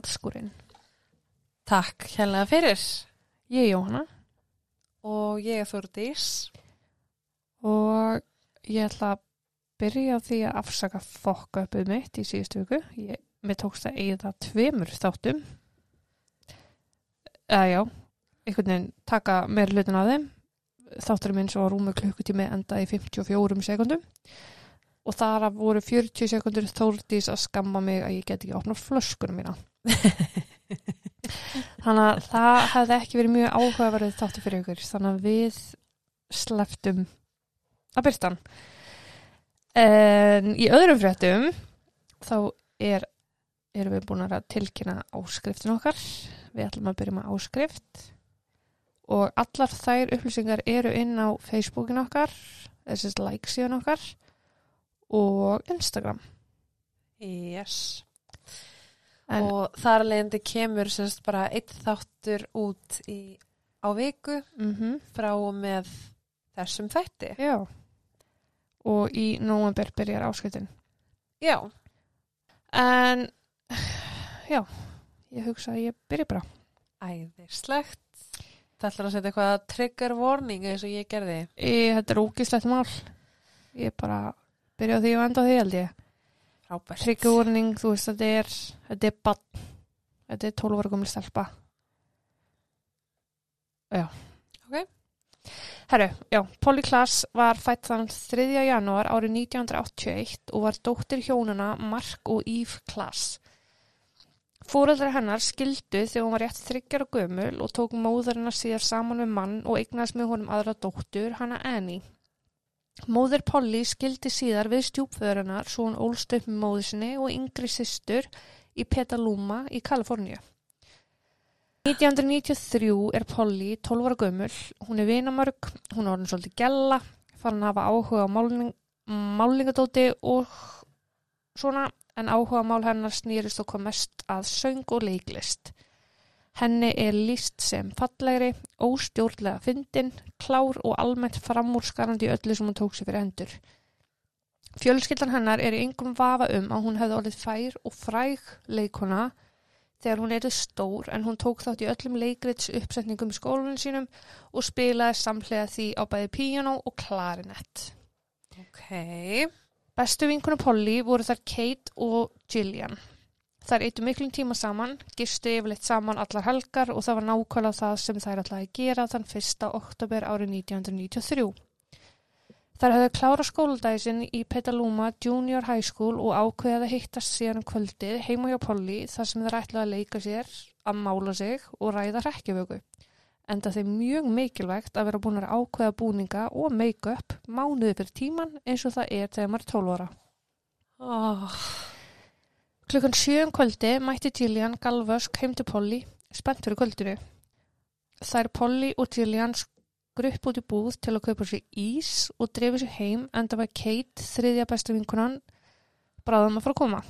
[0.00, 0.50] mótskúrin.
[1.68, 2.80] Takk hérlega fyrir.
[3.50, 4.06] Ég er Jóhanna
[5.02, 6.50] Og ég er Þórdís.
[7.62, 8.20] og
[8.68, 9.20] ég ætla að
[9.80, 12.82] byrja því að afsaka fokka uppið mitt í síðustu viku.
[12.96, 15.42] Ég, mér tókst að eigða tveimur þáttum.
[17.48, 17.80] Eða já,
[18.46, 20.30] einhvern veginn taka meir hlutin af þeim.
[21.00, 24.02] Þátturum minn svo rúmi klukkutími enda í 54 sekundum
[25.04, 29.40] og þar voru 40 sekundur Þórdís að skamma mig að ég get ekki opna flöskunum
[29.40, 29.56] mína.
[31.84, 34.82] Þannig að það hefði ekki verið mjög áhugaverðið þáttu fyrir ykkur.
[34.90, 35.56] Þannig að við
[36.40, 37.00] sleftum
[37.96, 38.40] að byrta hann.
[40.60, 41.44] Í öðrum fréttum
[42.26, 42.36] þá
[42.82, 43.06] er,
[43.76, 45.98] erum við búin að tilkynna áskriftin okkar.
[46.54, 47.92] Við ætlum að byrja með áskrift
[49.10, 52.30] og allar þær upplýsingar eru inn á Facebookin okkar,
[52.86, 54.02] þessist like síðan okkar
[55.10, 56.20] og Instagram.
[57.18, 58.04] Yes.
[59.30, 63.38] En, Og þar leðandi kemur semst bara eitt þáttur út í,
[63.78, 65.86] á viku mm frá og með
[66.58, 67.36] þessum þætti.
[67.38, 67.60] Já.
[68.90, 70.66] Og í nóvember byrjar áskriftin.
[71.40, 71.60] Já.
[72.74, 73.28] En
[74.50, 74.64] já,
[75.30, 76.42] ég hugsa að ég byrja bara.
[77.00, 78.00] Æðislegt.
[78.80, 81.38] Það ætlar að setja eitthvað trigger warning eins og ég gerði.
[81.60, 82.86] Ég, þetta er ógislegt mál.
[83.76, 84.20] Ég bara
[84.80, 85.96] byrja á því og enda á því held ég.
[86.70, 87.00] Frábært.
[87.02, 88.48] Tryggurvorning, þú veist, þetta er,
[88.86, 89.62] þetta er bann.
[90.30, 91.42] Þetta er 12 ára gömul stelpa.
[93.90, 94.04] Já.
[94.68, 94.84] Ok.
[95.90, 98.46] Herru, já, Polly Klaas var fætt þann 3.
[98.68, 103.40] janúar árið 1981 og var dóttir hjónuna Mark og Eve Klaas.
[104.70, 109.24] Fóreldrar hennar skildu þegar hún var rétt þryggjar og gömul og tók móðurina síðar saman
[109.24, 112.06] með mann og eignast með honum aðra dóttur, hana Annie.
[113.08, 117.70] Móður Polly skildi síðar við stjúpföðurinnar svo hún ólst upp með móður sinni og yngri
[117.70, 118.26] systur
[118.76, 120.40] í Petaluma í Kaliforníu.
[121.88, 124.50] 1993 er Polly 12 ára gömul,
[124.84, 126.98] hún er vinamörg, hún er orðin svolítið gella,
[127.40, 128.74] fann að hafa áhuga á málning,
[129.08, 130.50] málingadóti og
[131.56, 131.86] svona,
[132.20, 135.72] en áhuga mál hennar snýrist og kom mest að söng og leiklist.
[136.58, 138.50] Henni er líst sem fallegri,
[138.82, 140.10] óstjórnlega fyndin,
[140.42, 143.52] klár og almennt framúrskarandi í öllu sem hún tók sér fyrir hendur.
[144.80, 149.30] Fjölskyldan hennar er í yngum vafa um að hún hefði orðið fær og fræg leikona
[150.00, 154.06] þegar hún erið stór en hún tók þátt í öllum leikrits uppsetningum í skólunum sínum
[154.52, 157.90] og spilaði samhlega því á bæði piano og klarinett.
[158.60, 159.50] Ok.
[159.98, 162.94] Bestu vinkunu Polly voru þar Kate og Gillian.
[163.68, 167.96] Þær eittu miklum tíma saman, gistu yfirleitt saman allar helgar og það var nákvæmlega það
[168.02, 169.66] sem þær ætlaði að gera þann 1.
[169.80, 171.50] oktober árið 1993.
[172.80, 177.66] Þær höfðu klára skóldæsin í Petaluma Junior High School og ákveðið að hittast síðan um
[177.68, 180.54] kvöldið heima hjá Polly þar sem þær ætlaði að leika sér,
[180.88, 182.80] að mála sig og ræða rekkjavöku.
[183.52, 188.58] Enda þeim mjög mikilvægt að vera búin að ákveða búninga og make-up mánuði fyrir tíman
[188.64, 190.10] eins og það er þegar maður er 12 ára.
[191.00, 191.60] Oh.
[192.90, 196.00] Klukkan sjö um kvöldi mætti Gillian galvösk heim til Polly,
[196.34, 197.12] spennt fyrir kvöldinu.
[198.18, 202.80] Þær Polly og Gillian skrupp út í búð til að kaupa sér ís og drefi
[202.82, 205.38] sér heim en það var Kate, þriðja besta vinkunan,
[206.26, 207.00] bráðum að fara að koma.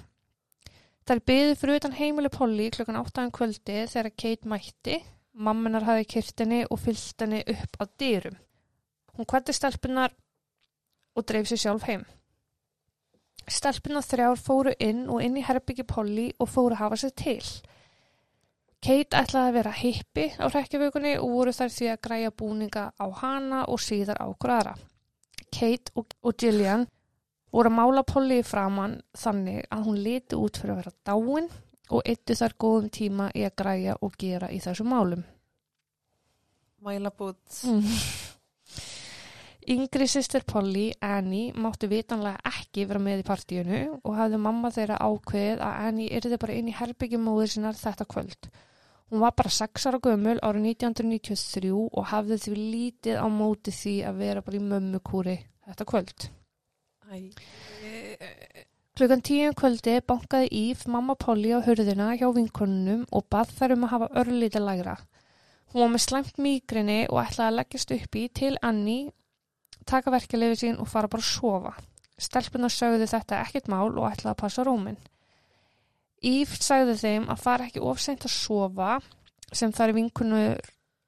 [1.08, 5.00] Þær byði fyrir utan heimili Polly klukkan 8 um kvöldi þegar Kate mætti,
[5.32, 8.36] mamminar hafi kyrt henni og fyllt henni upp á dyrum.
[9.16, 10.12] Hún kvætti stelpunar
[11.16, 12.04] og dreif sér sjálf heim.
[13.48, 17.42] Stelpuna þrjár fóru inn og inn í herbyggi Polly og fóru að hafa sér til.
[18.80, 23.06] Kate ætlaði að vera hippi á hrekkjavökunni og voru þær því að græja búninga á
[23.20, 24.76] hana og síðar á hverjara.
[25.52, 26.86] Kate og, og Gillian
[27.52, 31.50] voru að mála Polly framann þannig að hún liti út fyrir að vera dáin
[31.90, 35.24] og eittu þar góðum tíma í að græja og gera í þessum málum.
[36.80, 37.42] Mæla bút.
[37.68, 37.84] Mm.
[39.70, 44.96] Yngri sýstir Polly, Annie, mátti vitanlega ekki vera með í partíinu og hafði mamma þeirra
[44.98, 48.48] ákveðið að Annie yrði bara inn í herbyggjum móður sinnar þetta kvöld.
[49.10, 53.94] Hún var bara 6 ára gömul árið 1993 og hafði því lítið á móti því
[54.10, 55.36] að vera bara í mömmukúri
[55.68, 56.26] þetta kvöld.
[57.06, 57.30] Æ.
[58.98, 63.86] Klukkan tíum kvöldi bankaði Íf mamma Polly á hurðina hjá vinkonunum og bað þær um
[63.86, 64.98] að hafa örlítið lægra.
[65.70, 69.12] Hún var með slæmt mýgrinni og ætlaði að leggjast upp í til Annie
[69.90, 71.72] taka verkefliði sín og fara bara að sofa.
[72.20, 74.98] Stelpunar sögðu þetta ekkert mál og ætlaði að passa rúmin.
[76.20, 78.98] Íf sagði þeim að fara ekki ofseint að sofa
[79.56, 80.60] sem þær vinkunur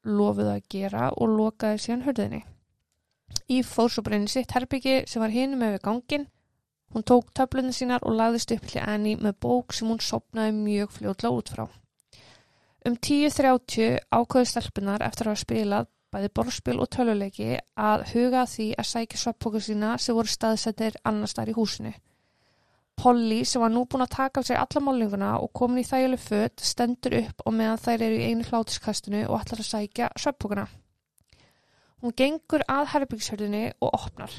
[0.08, 2.40] lofuðu að gera og lokaði síðan hörðinni.
[3.52, 6.26] Íf fór svo bara inn í sitt herbyggi sem var hinum með við gangin.
[6.93, 10.96] Hún tók töflunni sínar og lagðist upp til Annie með bók sem hún sopnaði mjög
[10.96, 11.64] fljótlega út frá.
[12.88, 18.68] Um 10.30 ákveðu stelpunar eftir að hafa spilað bæði borðspil og töluleiki að huga því
[18.78, 21.92] að sækja sveppokur sína sem voru staðsettir annars þar í húsinu.
[23.02, 26.20] Polly sem var nú búin að taka af sér alla málinguna og komin í þægileg
[26.22, 30.66] föt stendur upp og meðan þær eru í einu hlátiskastinu og ætlar að sækja sveppokuna.
[32.02, 34.34] Hún gengur að herbyggshörðinni og opnar.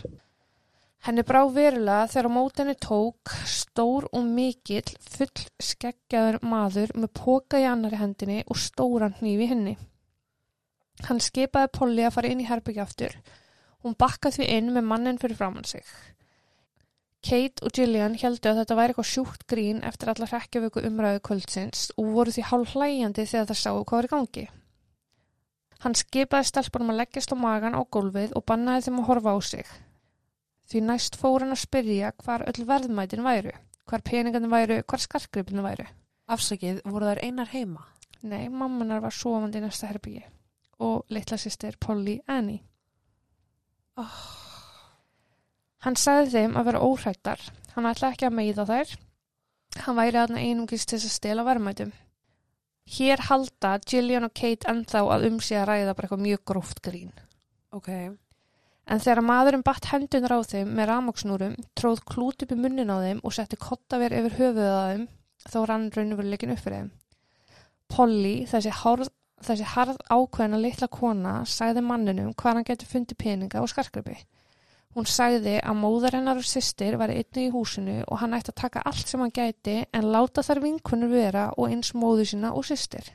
[1.03, 7.59] Henni brá verulega þegar á mótenni tók stór og mikill full skeggjaður maður með póka
[7.59, 9.75] í annari hendinni og stóran hnífi henni.
[11.01, 13.15] Hann skipaði Polly að fara inn í herbyggja aftur.
[13.83, 15.85] Hún bakkaði því inn með mannin fyrir framann sig.
[17.23, 21.85] Kate og Gillian heldu að þetta væri eitthvað sjúkt grín eftir allar hrekkjavöku umræðu kvöldsins
[21.95, 24.43] og voru því hálf hlæjandi þegar það sáu hvað var í gangi.
[25.83, 29.39] Hann skipaði stelpunum að leggjast á magan á gólfið og bannaði þeim að horfa á
[29.43, 29.71] sig.
[30.67, 33.55] Því næst fór hann að spyrja hvar öll verðmætin væru,
[33.87, 35.87] hvar peningandi væru, hvar skarkripinu væru.
[36.31, 37.83] Afsakið, voru þær einar heima?
[38.21, 40.23] Nei, mammanar var sofandi í næsta herbyggi
[40.83, 42.61] og litla sýstir Polly Annie.
[43.97, 44.21] Oh.
[45.83, 47.41] Hann sagði þeim að vera óhrættar.
[47.73, 48.95] Hann ætla ekki að meiða þær.
[49.83, 51.93] Hann væri aðna einungist til að stela verðmætum.
[52.93, 56.81] Hér halda Gillian og Kate ennþá að um sig að ræða bara eitthvað mjög gróft
[56.83, 57.13] grín.
[57.73, 57.89] Ok.
[58.83, 62.99] En þegar maðurinn batt hendunar á þeim með ramoksnúrum, tróð klút upp í munnin á
[62.99, 65.07] þeim og setti kottaver yfir þeim,
[65.47, 66.91] þá rann raunveruleikin upp fyrir þeim.
[67.93, 69.11] Polly, þessi, hárð,
[69.47, 74.17] þessi harð ákveðna litla kona, sagði manninum hvað hann getur fundið peninga og skarkrippi.
[74.93, 78.59] Hún sagði að móðar hennar og sýstir var einni í húsinu og hann ætti að
[78.61, 82.67] taka allt sem hann gæti en láta þar vinkunur vera og eins móðu sína og
[82.67, 83.07] sýstir.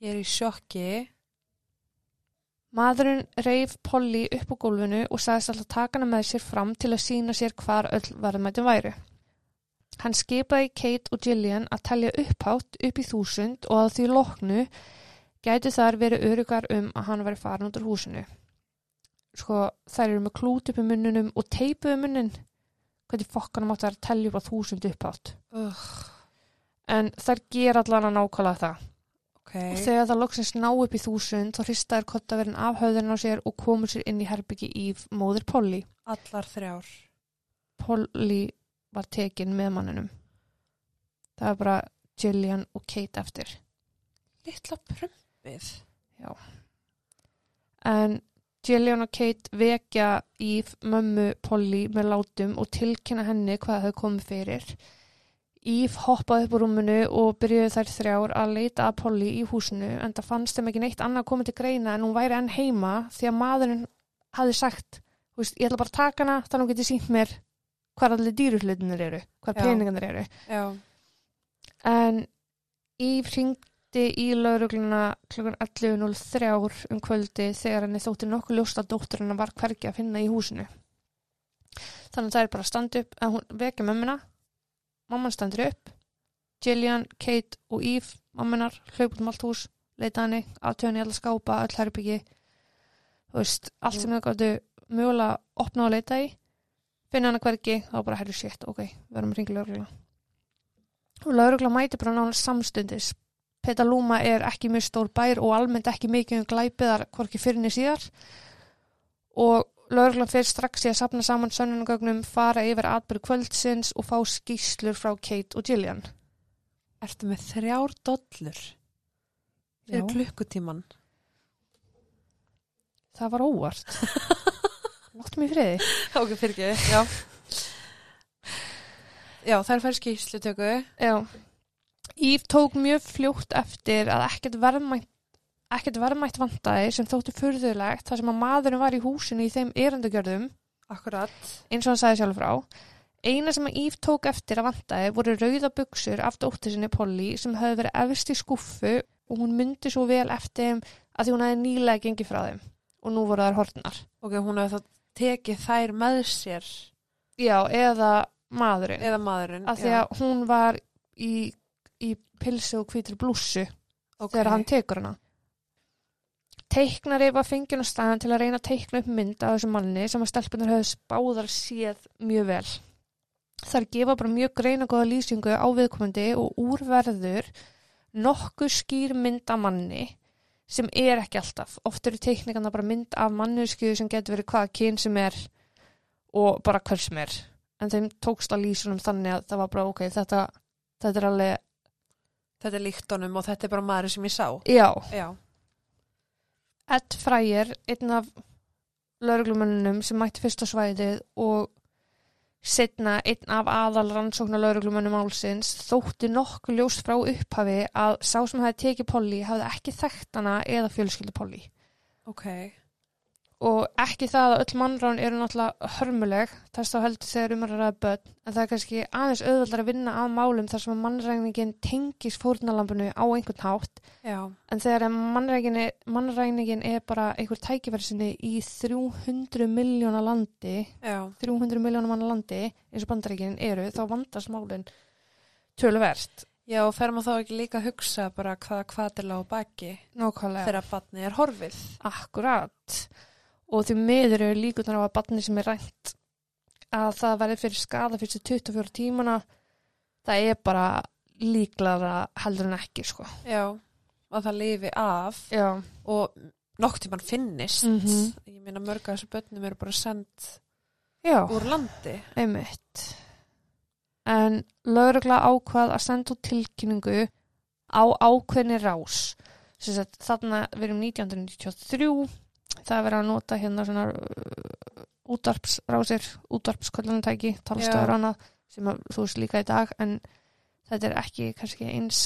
[0.00, 0.86] Ég er í sjokki.
[2.72, 6.94] Maðurinn reif Polly upp á gólfinu og sagðist alltaf taka hana með sér fram til
[6.94, 8.94] að sína sér hvar öll varðmættum væru.
[10.00, 14.64] Hann skipaði Kate og Gillian að telja upphátt upp í þúsund og að því loknu
[15.42, 18.22] gætu þar verið örugar um að hann væri farin út úr húsinu.
[19.34, 22.32] Sko þær eru með klút upp í munnunum og teipuðu munnin.
[23.08, 25.34] Hvernig fokkanum átti þær að telja upp á þúsund upphátt.
[25.52, 25.84] Uh,
[26.92, 28.80] En þær ger allan að nákvæmlega það.
[29.38, 29.52] ok.
[29.72, 33.42] Og þegar það loksins ná upp í þúsund þá hristaður kottaverinn af höfðurinn á sér
[33.48, 35.82] og komur sér inn í herbyggi í móður Polly.
[36.04, 36.90] Allar þrjár.
[37.82, 38.42] Polly
[38.92, 40.08] var tekin með manninum.
[41.38, 41.76] Það var bara
[42.20, 43.48] Gillian og Kate eftir.
[44.46, 44.76] Littla
[45.42, 45.70] prumpið.
[47.84, 48.20] En
[48.62, 54.26] Gillian og Kate vekja í mömmu Polly með látum og tilkynna henni hvað þau komið
[54.28, 54.74] fyrir.
[55.62, 59.90] Íf hoppaði upp úr rúmunu og byrjuði þær þrjár að leita að Polly í húsinu
[60.02, 62.94] en það fannst þeim ekki neitt annað komið til greina en hún væri enn heima
[63.14, 63.84] því að maðurinn
[64.38, 65.00] hafði sagt
[65.32, 67.30] "Þú veist, ég ætla bara að taka hana þannig að hún geti sínt mér
[67.98, 69.62] hvað allir dýruhlutinir eru, hvað Já.
[69.62, 70.24] peningarnir eru.
[70.48, 70.76] Já.
[71.84, 72.26] En
[73.02, 73.26] Íf
[73.92, 79.36] hringdi í laurugluna klukkan 11.03 um kvöldi þegar henni þótti nokkuð ljóst að dóttur hennar
[79.36, 80.64] var hvergi að finna í húsinu.
[82.12, 84.16] Þannig að það er bara að standa upp að hún vekja mömmuna,
[85.12, 85.92] mamman standur upp,
[86.62, 89.68] Gillian, Kate og Íf, mammunar, hlaup út um allt hús,
[89.98, 92.20] leita henni, aðtöðan í alla skápa, öll herbyggi,
[93.28, 94.52] þú veist, allt sem þau gáttu
[94.88, 96.30] mögulega opna og leita í,
[97.12, 99.90] finna hana hvergi, þá bara herru shit, ok, við erum að ringa laurugluna
[101.22, 103.12] og laurugla mæti bara nánast samstundis.
[103.62, 108.02] Petalúma er ekki mjög stór bær og almennt ekki mikið um glæpiðar hvorki fyrirni síðar
[109.38, 114.16] og lauruglan fyrir strax í að sapna saman sönnunagögnum, fara yfir atbyrðu kvöldsins og fá
[114.26, 116.02] skýslur frá Kate og Gillian.
[117.02, 118.60] Ertu með þrjár dollur
[119.86, 120.82] fyrir klukkutíman?
[123.18, 123.98] Það var óvart.
[125.18, 125.90] Láttu mig í friði.
[126.16, 126.92] Ok, fyrir ekki.
[126.94, 127.02] Já.
[129.42, 130.70] Já, þær fær skýrslutöku.
[130.96, 131.14] Já.
[132.16, 135.08] Íf tók mjög fljótt eftir að ekkert verðmætt
[135.72, 139.70] ekkert verðmætt vantaði sem þótti furðulegt þar sem að maðurinn var í húsinu í þeim
[139.72, 140.50] erendagjörðum
[140.92, 141.32] Akkurat.
[141.72, 142.50] eins og hann sagði sjálf frá.
[143.24, 147.30] Eina sem að Íf tók eftir að vantaði voru rauða buksur af dóttir sinni Polly
[147.40, 150.82] sem höfðu verið efst í skuffu og hún myndi svo vel eftir þeim
[151.16, 152.60] að því hún hefði nýlega gengið frá þeim
[153.02, 154.02] og nú voru þær hortnar.
[154.20, 154.90] Ok, hún hefði þá
[155.22, 156.68] tekið þær með sér.
[157.40, 158.12] Já, eða
[158.52, 159.02] maðurinn.
[159.02, 159.66] Eða maðurinn.
[159.70, 160.78] Af því að hún var
[161.16, 161.32] í,
[162.02, 164.36] í pilsu og hvítri blússu okay.
[164.36, 165.12] þegar hann tekur hana.
[166.72, 170.06] Teiknari var fengið á staðan til að reyna að teikna upp mynd af þessum manni
[170.08, 172.70] sem að stelpunar höfðu spáðar séð mjög vel.
[173.62, 177.50] Þar gefa bara mjög greina góða lýsingu á viðkomandi og úrverður
[178.12, 180.06] nokkuð skýr mynd af manni
[180.72, 181.76] sem er ekki alltaf.
[181.84, 185.36] Oft eru teikningarna bara mynd af mannuskju sem getur verið hvaða kyn sem er
[186.32, 187.32] og bara hver sem er.
[187.82, 190.40] en þeim tókst að lýsa honum þannig að það var bara ok, þetta,
[191.02, 191.62] þetta er alveg,
[192.62, 194.46] Þetta er líkt honum og þetta er bara maður sem ég sá.
[194.70, 195.28] já, Já.
[196.92, 198.26] Ed Fryer, einn af
[199.22, 201.70] lauruglumönnunum sem mætti fyrst á svæðið og
[202.62, 208.62] setna einn af aðal rannsóknar lauruglumönnum álsins þótti nokkuð ljós frá upphafi að sá sem
[208.62, 211.62] hefði tekið Polly hafði ekki þekkt hana eða fjölskyldu Polly.
[212.30, 212.44] Ok.
[213.62, 217.74] Og ekki það að öll mannrán eru náttúrulega hörmuleg, þess þá heldur þegar um að
[217.76, 221.02] ræða börn, en það er kannski aðeins auðvöldar að vinna að málum þar sem að
[221.04, 224.40] mannræningin tengis fórnalambinu á einhvern hátt Já.
[224.72, 231.30] En þegar mannræningin, er bara einhver tækifærsinni í 300 miljóna landi, Já.
[231.38, 234.88] 300 miljóna manna landi, eins og bandarækinin eru, þá vandast málinn
[235.78, 236.48] töluvert.
[236.66, 240.66] Já, og fer maður þá ekki líka að hugsa bara hvaða kvatil á baki Nákvæmlega.
[240.66, 241.78] þegar barnið er horfið.
[242.10, 242.98] Akkurat.
[243.72, 246.14] Og því miður eru líkunar á að barni sem er rænt
[246.92, 249.38] að það verði fyrir skada fyrstu 24 tímana,
[250.26, 250.86] það er bara
[251.42, 253.24] líklara heldur en ekki, sko.
[253.48, 253.64] Já.
[254.32, 255.68] Og það lifi af Já.
[256.04, 256.36] og
[256.80, 257.84] nokk tímann finnist.
[257.84, 258.34] Mhm.
[258.46, 260.60] Ég meina mörg af þessu börnum eru bara sendt
[261.24, 261.46] Já.
[261.48, 262.20] úr landi.
[262.36, 263.16] Einmitt.
[264.26, 267.28] En laurugla ákvað að senda út tilkynningu
[267.92, 269.34] á ákveðni rás.
[269.82, 272.28] Sagt, þarna við erum 1993,
[272.86, 279.02] það er verið að nota hérna svona uh, útvarpsrásir, útvarpskvöldunatæki, talstöður og annað, sem að,
[279.14, 280.16] þú veist líka í dag, en
[280.90, 282.22] þetta er ekki kannski eins,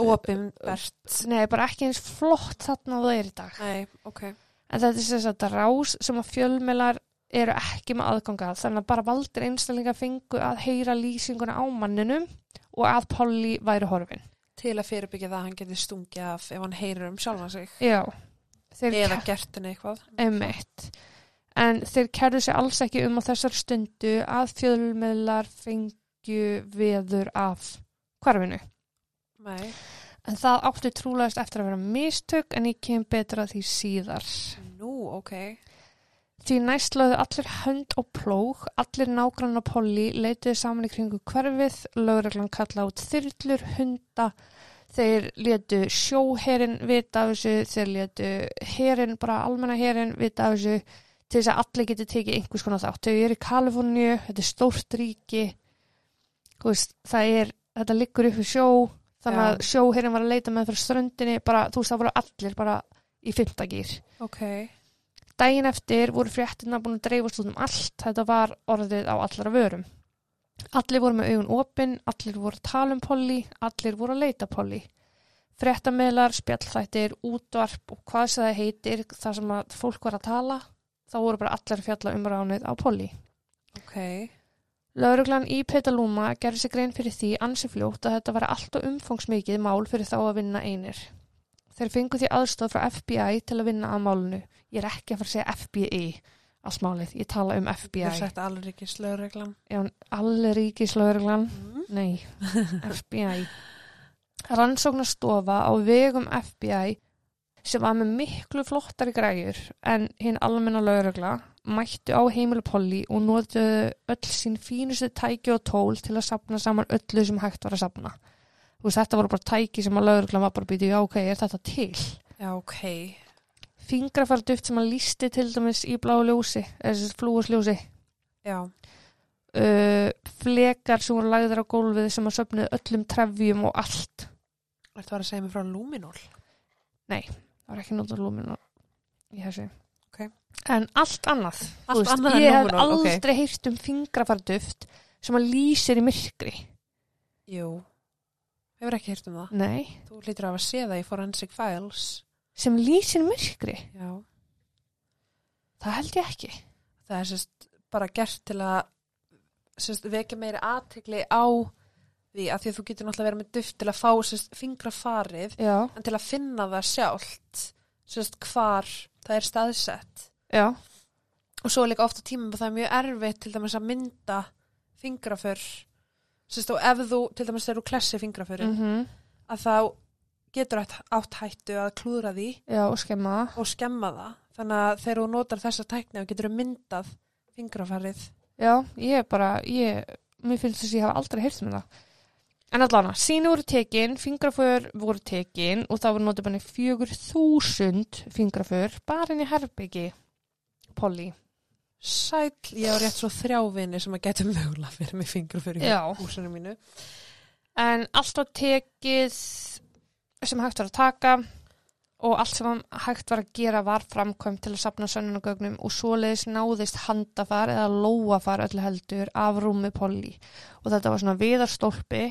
[0.00, 0.94] Óopinbert.
[1.28, 3.60] nei, bara ekki eins flott þarna það er í dag.
[3.60, 4.22] Nei, ok.
[4.70, 7.00] En þetta er sem sagt rás sem að fjölmiðlar
[7.30, 12.26] eru ekki með aðganga þannig að bara valdir einstaklinga fengu að heyra lýsinguna á manninum
[12.74, 14.24] og að Polly væri horfin.
[14.60, 17.70] Til að fyrirbyggja það að hann geti stungið af ef hann heyrir um sjálfa sig.
[17.82, 18.02] Já,
[18.78, 20.02] Eða gert henni eitthvað.
[20.20, 20.90] Emitt.
[21.58, 27.72] En þeir kærðu sig alls ekki um á þessar stundu að fjölmiðlar fengju veður af
[28.24, 28.60] hvarfinu.
[29.44, 29.72] Nei.
[30.28, 34.30] En það átti trúlegast eftir að vera mistök en ég kem betur að því síðar.
[34.78, 35.34] Nú, ok.
[36.46, 41.20] Því næst lögðu allir hönd og plóg, allir nágrann og polli leituðu saman í kringu
[41.28, 44.30] hverfið, lögreglan kalla út þyrlur, hunda,
[44.96, 48.30] þeir letu sjóherin vita af þessu, þeir letu
[48.74, 50.80] herin, bara almenna herin vita af þessu,
[51.30, 53.02] til þess að allir geti tekið einhvers konar þátt.
[53.06, 55.44] Þau eru í Kaliforníu, þetta er stórt ríki,
[56.64, 58.66] veist, það er, þetta liggur upp í sjó,
[59.24, 59.52] þannig Já.
[59.52, 62.76] að sjóherin var að leita með frá ströndinni, bara, þú veist, það voru allir bara
[63.20, 63.94] í fimmtagýr.
[64.26, 64.42] Ok.
[65.40, 69.54] Dægin eftir voru fréttina búin að dreifast út um allt, þetta var orðið á allara
[69.54, 69.86] vörum.
[70.80, 74.48] Allir voru með augun opinn, allir voru að tala um Polly, allir voru að leita
[74.50, 74.80] Polly.
[75.60, 80.58] Fréttameðlar, spjallþættir, útvarp og hvað sem það heitir, þar sem að fólk var að tala,
[81.10, 83.08] þá voru bara allir fjalla um ránið á Polly.
[83.82, 83.96] Ok.
[85.00, 88.86] Lauruglan í Petaluma gerði sig grein fyrir því ansi fljótt að þetta var allt og
[88.88, 90.98] umfangsmikið mál fyrir þá að vinna einir.
[91.76, 94.40] Þeir fengu því aðstof frá FBI til að vinna að málunu.
[94.70, 96.04] Ég er ekki að fara að segja FBI
[96.64, 98.04] allt málið, ég tala um FBI.
[98.36, 99.54] Alveg ekki slöðreglan.
[99.70, 99.80] Já,
[100.12, 101.84] allir ríkislauruglan, Mm.
[101.88, 102.20] nei,
[103.00, 103.46] FBI.
[104.50, 106.96] Rannsóknastofa á vegum FBI
[107.62, 111.34] sem var með miklu flottari græjur en hinn almenna laurugla
[111.68, 116.58] mættu á heimilu Polly og notuðu öll sín fínustu tæki og tól til að sapna
[116.58, 118.14] saman öllu sem hægt var að sapna.
[118.80, 121.36] Þú veist, þetta voru bara tæki sem að laurugla var bara býta, já, ok, er
[121.36, 121.92] þetta til?
[122.40, 122.80] Já, ok.
[123.90, 127.76] Fingrafarduft sem að lísti til dæmis í blá ljósi, þessi flúusljósi.
[128.46, 128.58] Já.
[129.50, 130.10] Uh,
[130.44, 134.28] flekar sem voru lagðir á gólfið sem að söfnuðu öllum trefjum og allt.
[134.94, 136.16] Þetta var að segja mig frá Luminol.
[137.10, 138.50] Það var ekki notað lúmin
[139.34, 139.66] í þessu.
[140.10, 140.24] Ok.
[140.74, 141.60] En allt annað.
[141.90, 144.86] Allt annað en ég hef Luminol, aldrei heyrt um fingrafarduft
[145.20, 146.54] sem að lýsir í myrkri.
[147.50, 147.70] Jú.
[148.80, 149.54] Hefur ekki heyrt um það.
[149.60, 149.86] Nei.
[150.08, 152.04] Þú hlýtur að hafa séð það í Forensic Files.
[152.60, 153.76] Sem lýsir myrkri.
[153.96, 154.10] Já.
[155.80, 156.50] Það held ég ekki.
[157.08, 158.80] Það er sérst bara gert til að
[159.80, 161.44] sérst, vekja meiri aðtegli á
[162.30, 165.56] því að því að þú getur náttúrulega verið með duft til að fá sérst, fingrafarið
[165.58, 165.76] Já.
[165.88, 167.62] en til að finna það sjálft
[168.10, 168.90] sérst, hvar
[169.26, 170.66] það er staðsett Já.
[171.64, 174.38] og svo líka ofta tímum að það er mjög erfitt til dæmis að mynda
[175.00, 175.64] fingraför
[176.50, 179.00] sérst, og ef þú, til dæmis þegar þú klessi fingraförin Mm
[179.50, 179.74] að þá
[180.54, 185.22] getur átt, hættu að klúðra því Já, og skemma og skemma það þannig að þegar
[185.22, 187.10] þú notar þessa tækni þá getur myndað
[187.56, 188.28] fingrafarið
[188.60, 190.04] Já, ég er bara, ég,
[190.44, 192.00] mér finnst þess að ég hafa aldrei heyrt um það.
[192.70, 198.20] En allan, síni voru tekin, fingraför voru tekin og það voru notið bara fjögur þúsund
[198.30, 200.10] fingraför bara inn í herbyggi,
[200.94, 201.30] Polly.
[202.00, 205.98] Sæll, ég á rétt svo þrjávinni sem að geta mögulega fyrir mig fyrir Já.
[206.20, 206.76] húsinu mínu.
[207.80, 209.36] En allt var tekið
[210.48, 211.32] sem hægt var að taka
[212.24, 216.46] og allt sem hægt var að gera var framkvæmt til að sapna sönnunagögnum og svoleiðis
[216.48, 220.34] náðist handafar eða lóafar öllu heldur af rúmi Polly.
[220.84, 222.22] Og þetta var svona viðarstólpi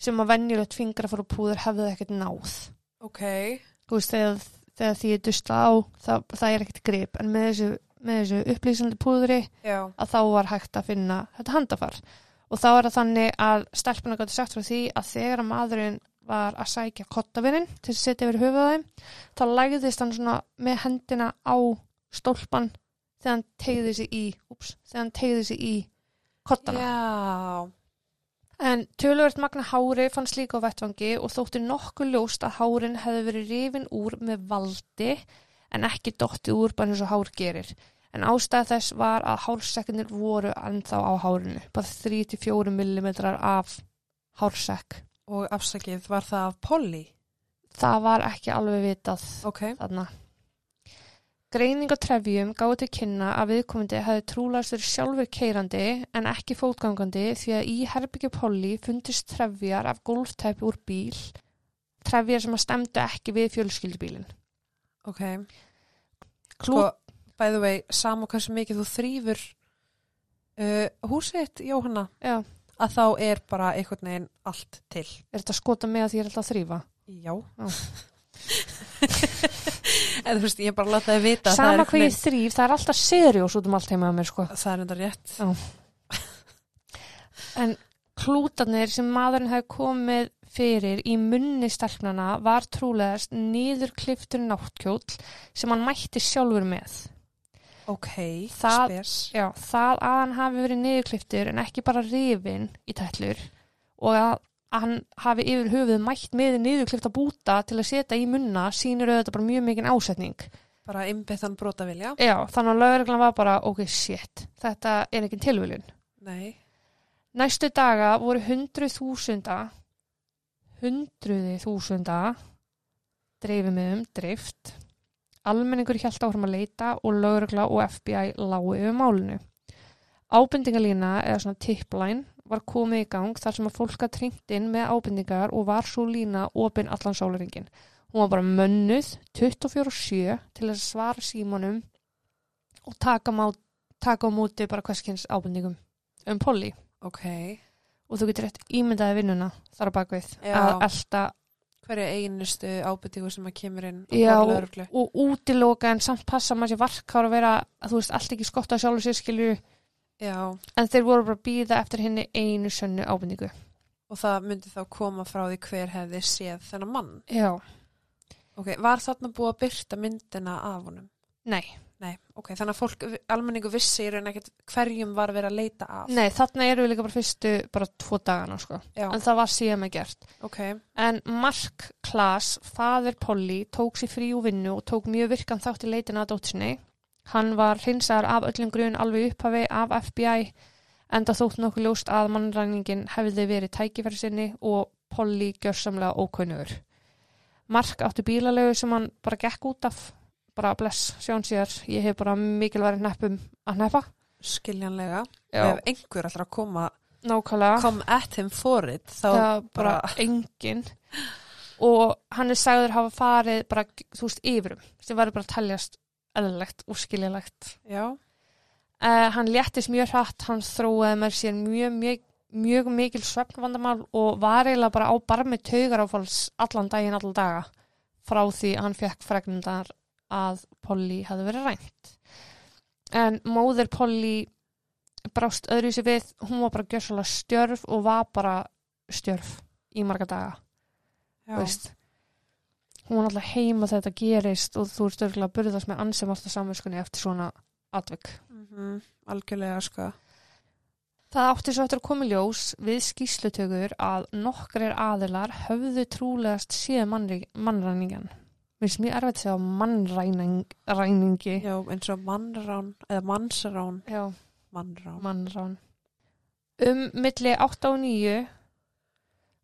[0.00, 2.54] sem að venjulegt fingrafar og púður hefði ekkert náð.
[3.04, 3.20] Ok,
[3.84, 4.44] Þú veist, þegar,
[4.80, 5.70] þegar því er dusta á,
[6.06, 7.18] það, það er ekkert grip.
[7.20, 7.70] En með þessu,
[8.04, 12.00] með þessu upplýsandi púðri já, að þá var hægt að finna þetta handafar.
[12.48, 16.00] Og þá er það þannig að stelpuna gæti sagt frá því að þegar að maðurinn
[16.28, 18.84] var að sækja kottavinnin til að setja yfir höfuð á þeim.
[19.36, 21.56] Þá lægðist hann svona með hendina á
[22.14, 22.70] stólpan
[23.24, 25.74] þegar hann tegði sig í úps, þegar hann tegði sig í
[26.44, 27.70] kottana já,
[28.70, 33.24] en töluvert magna hári fannst líka á vettvangi og þótti nokkuð ljóst að hárin hefði
[33.28, 35.16] verið rifin úr með valdi
[35.74, 37.72] en ekki dottið úr bara eins og hár gerir.
[38.14, 43.08] En ástæð þess var að hársekkinir voru ennþá á hárinu, bara 3-4 mm
[43.40, 43.80] af
[44.38, 45.00] hársekk.
[45.30, 47.04] Og afsakið var það af Polly.
[47.74, 50.04] Það var ekki alveg vitað Ok, þarna.
[51.54, 55.82] Greining á trefjum gáði til kynna að viðkomandi hefði trúlast verið sjálfur keirandi
[56.18, 61.14] en ekki fótgangandi því að í herbyggju Polly fundist trefjar af golftæpi úr bíl,
[62.02, 64.26] trefjar sem að stemdu ekki við fjölskyldubílinn.
[65.06, 65.22] ok.
[66.58, 66.90] Klú, Sko,
[67.38, 69.40] by the way, sama hversu mikið þú þrýfur
[70.58, 72.36] uh, húsið þitt, Jóhanna, já,
[72.78, 75.06] að þá er bara einhvern veginn allt til.
[75.30, 76.80] er þetta að skota með að því ég er alltaf að þrýfa?
[77.06, 77.34] Já.
[77.34, 77.66] Já.
[80.24, 82.64] en þú veist, ég bara láta þið vita að Sama er hvað ég þrýf, það
[82.66, 84.46] er alltaf seriós út um allt heima að mér, sko.
[84.50, 85.34] Það er enda rétt.
[87.62, 87.76] En
[88.18, 95.02] klútarnir sem maðurinn hefði komið fyrir í munni stelpnana var trúlegast niður kliftur náttkjóll
[95.54, 96.94] sem hann mætti sjálfur með.
[97.86, 98.08] Ok,
[98.48, 99.30] Það- spes.
[99.34, 103.38] Já, það að hann hafi verið niðurkliftur en ekki bara rifin í tætlur
[104.00, 104.38] og að
[104.74, 109.36] hann hafi yfir höfuð mætt með niðurklifta búta til að setja í munna sýnir auðvitað
[109.36, 110.46] bara mjög mikinn ásetning.
[110.84, 112.14] Bara innbyttan brotavilja.
[112.18, 115.84] Já, þannig að lögreglan var bara, ok, shit, þetta er ekki tilviljun.
[116.26, 116.56] Nei.
[117.34, 119.70] Næstu daga voru hundruð þúsunda,
[120.82, 122.18] hundruði þúsunda
[123.44, 124.74] dreifimiðum dreift.
[125.44, 129.38] Almenningur hjælt áfram að leita og lögregla og FBI lágu yfir málinu.
[130.34, 134.70] Ábendingalína eða svona tipline var komið í gang þar sem að fólk að tringt inn
[134.72, 137.68] með ábendingar og var svo lína opinn allan sólaringin.
[138.12, 141.82] Hún var bara mönnuð 24-7 til að svara símanum
[142.84, 143.48] og taka, má,
[144.00, 145.76] taka á móti bara hverskins ábendingum
[146.26, 146.72] um Polly
[147.04, 147.24] Ok.
[148.08, 150.54] og þú getur rétt ímyndaði vinnuna þar á bakvið Já.
[150.60, 151.22] að elta
[151.84, 154.86] Hverja einustu ábyrtingu sem að kemur inn á Já.
[154.88, 158.48] og útiloka en samt passa maður sér varkár að vera að þú veist allt ekki
[158.48, 159.50] skott að sjálfu sér skilju
[160.24, 160.38] Já.
[160.76, 163.50] en þeir voru bara að býða eftir henni einu sönnu ábendingu.
[164.08, 167.14] Og það myndi þá koma frá því hver hefði séð þennan mann.
[167.28, 167.50] Já.
[168.54, 171.08] Ok, var þarna búið að byrta myndina af honum?
[171.50, 171.64] Nei,
[172.04, 175.86] Nei, ok, þannig að fólk, almenningu vissi í raun ekkert hverjum var verið að leita
[175.88, 176.10] af.
[176.12, 178.80] nei, þarna eru við líka bara fyrstu bara tvo dagana sko.
[178.92, 180.26] Já, En það var síðan með gert.
[180.44, 180.58] ok,
[181.06, 185.86] En Mark Klaas, fadir Polly, tók sér frí úr vinnu og tók mjög virkan þátt
[185.88, 186.78] í leitina að dótsinni.
[187.32, 190.52] Hann var hreinsaðar af öllum grun alveg í upphafi af FBI
[191.14, 196.74] enda þótt nokkuð ljóst að mannræningin hefði verið tækifæri sinni og Polly gjörsamlega ókunnugur.
[197.68, 200.12] Mark átti bílalegu sem hann bara gekk út af,
[200.56, 204.02] bara bless, sjón síðar, ég hef bara mikilværi hneppum að hneppa.
[204.44, 205.22] skiljanlega.
[205.54, 206.90] Já, Ef einhver að koma,
[207.24, 207.80] nákvæmlega.
[207.80, 209.30] come at him for it, þá
[209.72, 210.84] bara, bara- engin
[211.80, 215.96] og hann er sagður hafa farið bara, þú veist, yfirum sem verður bara að teljast
[216.36, 222.20] eðlilegt og skiljalegt já, uh, hann léttist mjög hratt, hann þróaði með sér mjög, mjög,
[222.54, 227.64] mjög mikil svefnvandamál og var eiginlega bara á barmi taugar áfalls allan daginn, allan daga
[228.28, 229.88] frá því hann fekk fregnundar
[230.32, 232.14] að Polly hefði verið rænt
[233.14, 234.36] en móðir Polly
[235.34, 238.56] brást öðru sér við, hún var bara gjössalega stjörf og var bara
[239.08, 239.58] stjörf
[239.94, 240.56] í marga daga
[241.48, 241.54] já.
[241.54, 241.92] þú veist
[243.08, 246.30] hún var alltaf heima þegar þetta gerist og þú ert örgulega að burðast með ansem
[246.32, 247.50] alltaf samvinskunni eftir svona
[247.94, 248.30] atvik.
[248.50, 250.12] Mhm, algjörlega, sko.
[251.34, 256.74] Það átti svo eftir að koma í ljós við skýslutökur að nokkrir aðilar höfðu trúlegast
[257.10, 258.30] mannri- mannræningan.
[258.84, 261.52] Mér finnst mjög erfitt að segja mannræningi.
[261.64, 264.24] Já, eins og mannrán, eða mannsrán, Já,
[264.76, 265.22] mannrán.
[265.24, 265.78] mannrán.
[266.84, 268.34] Um milli 8 og 9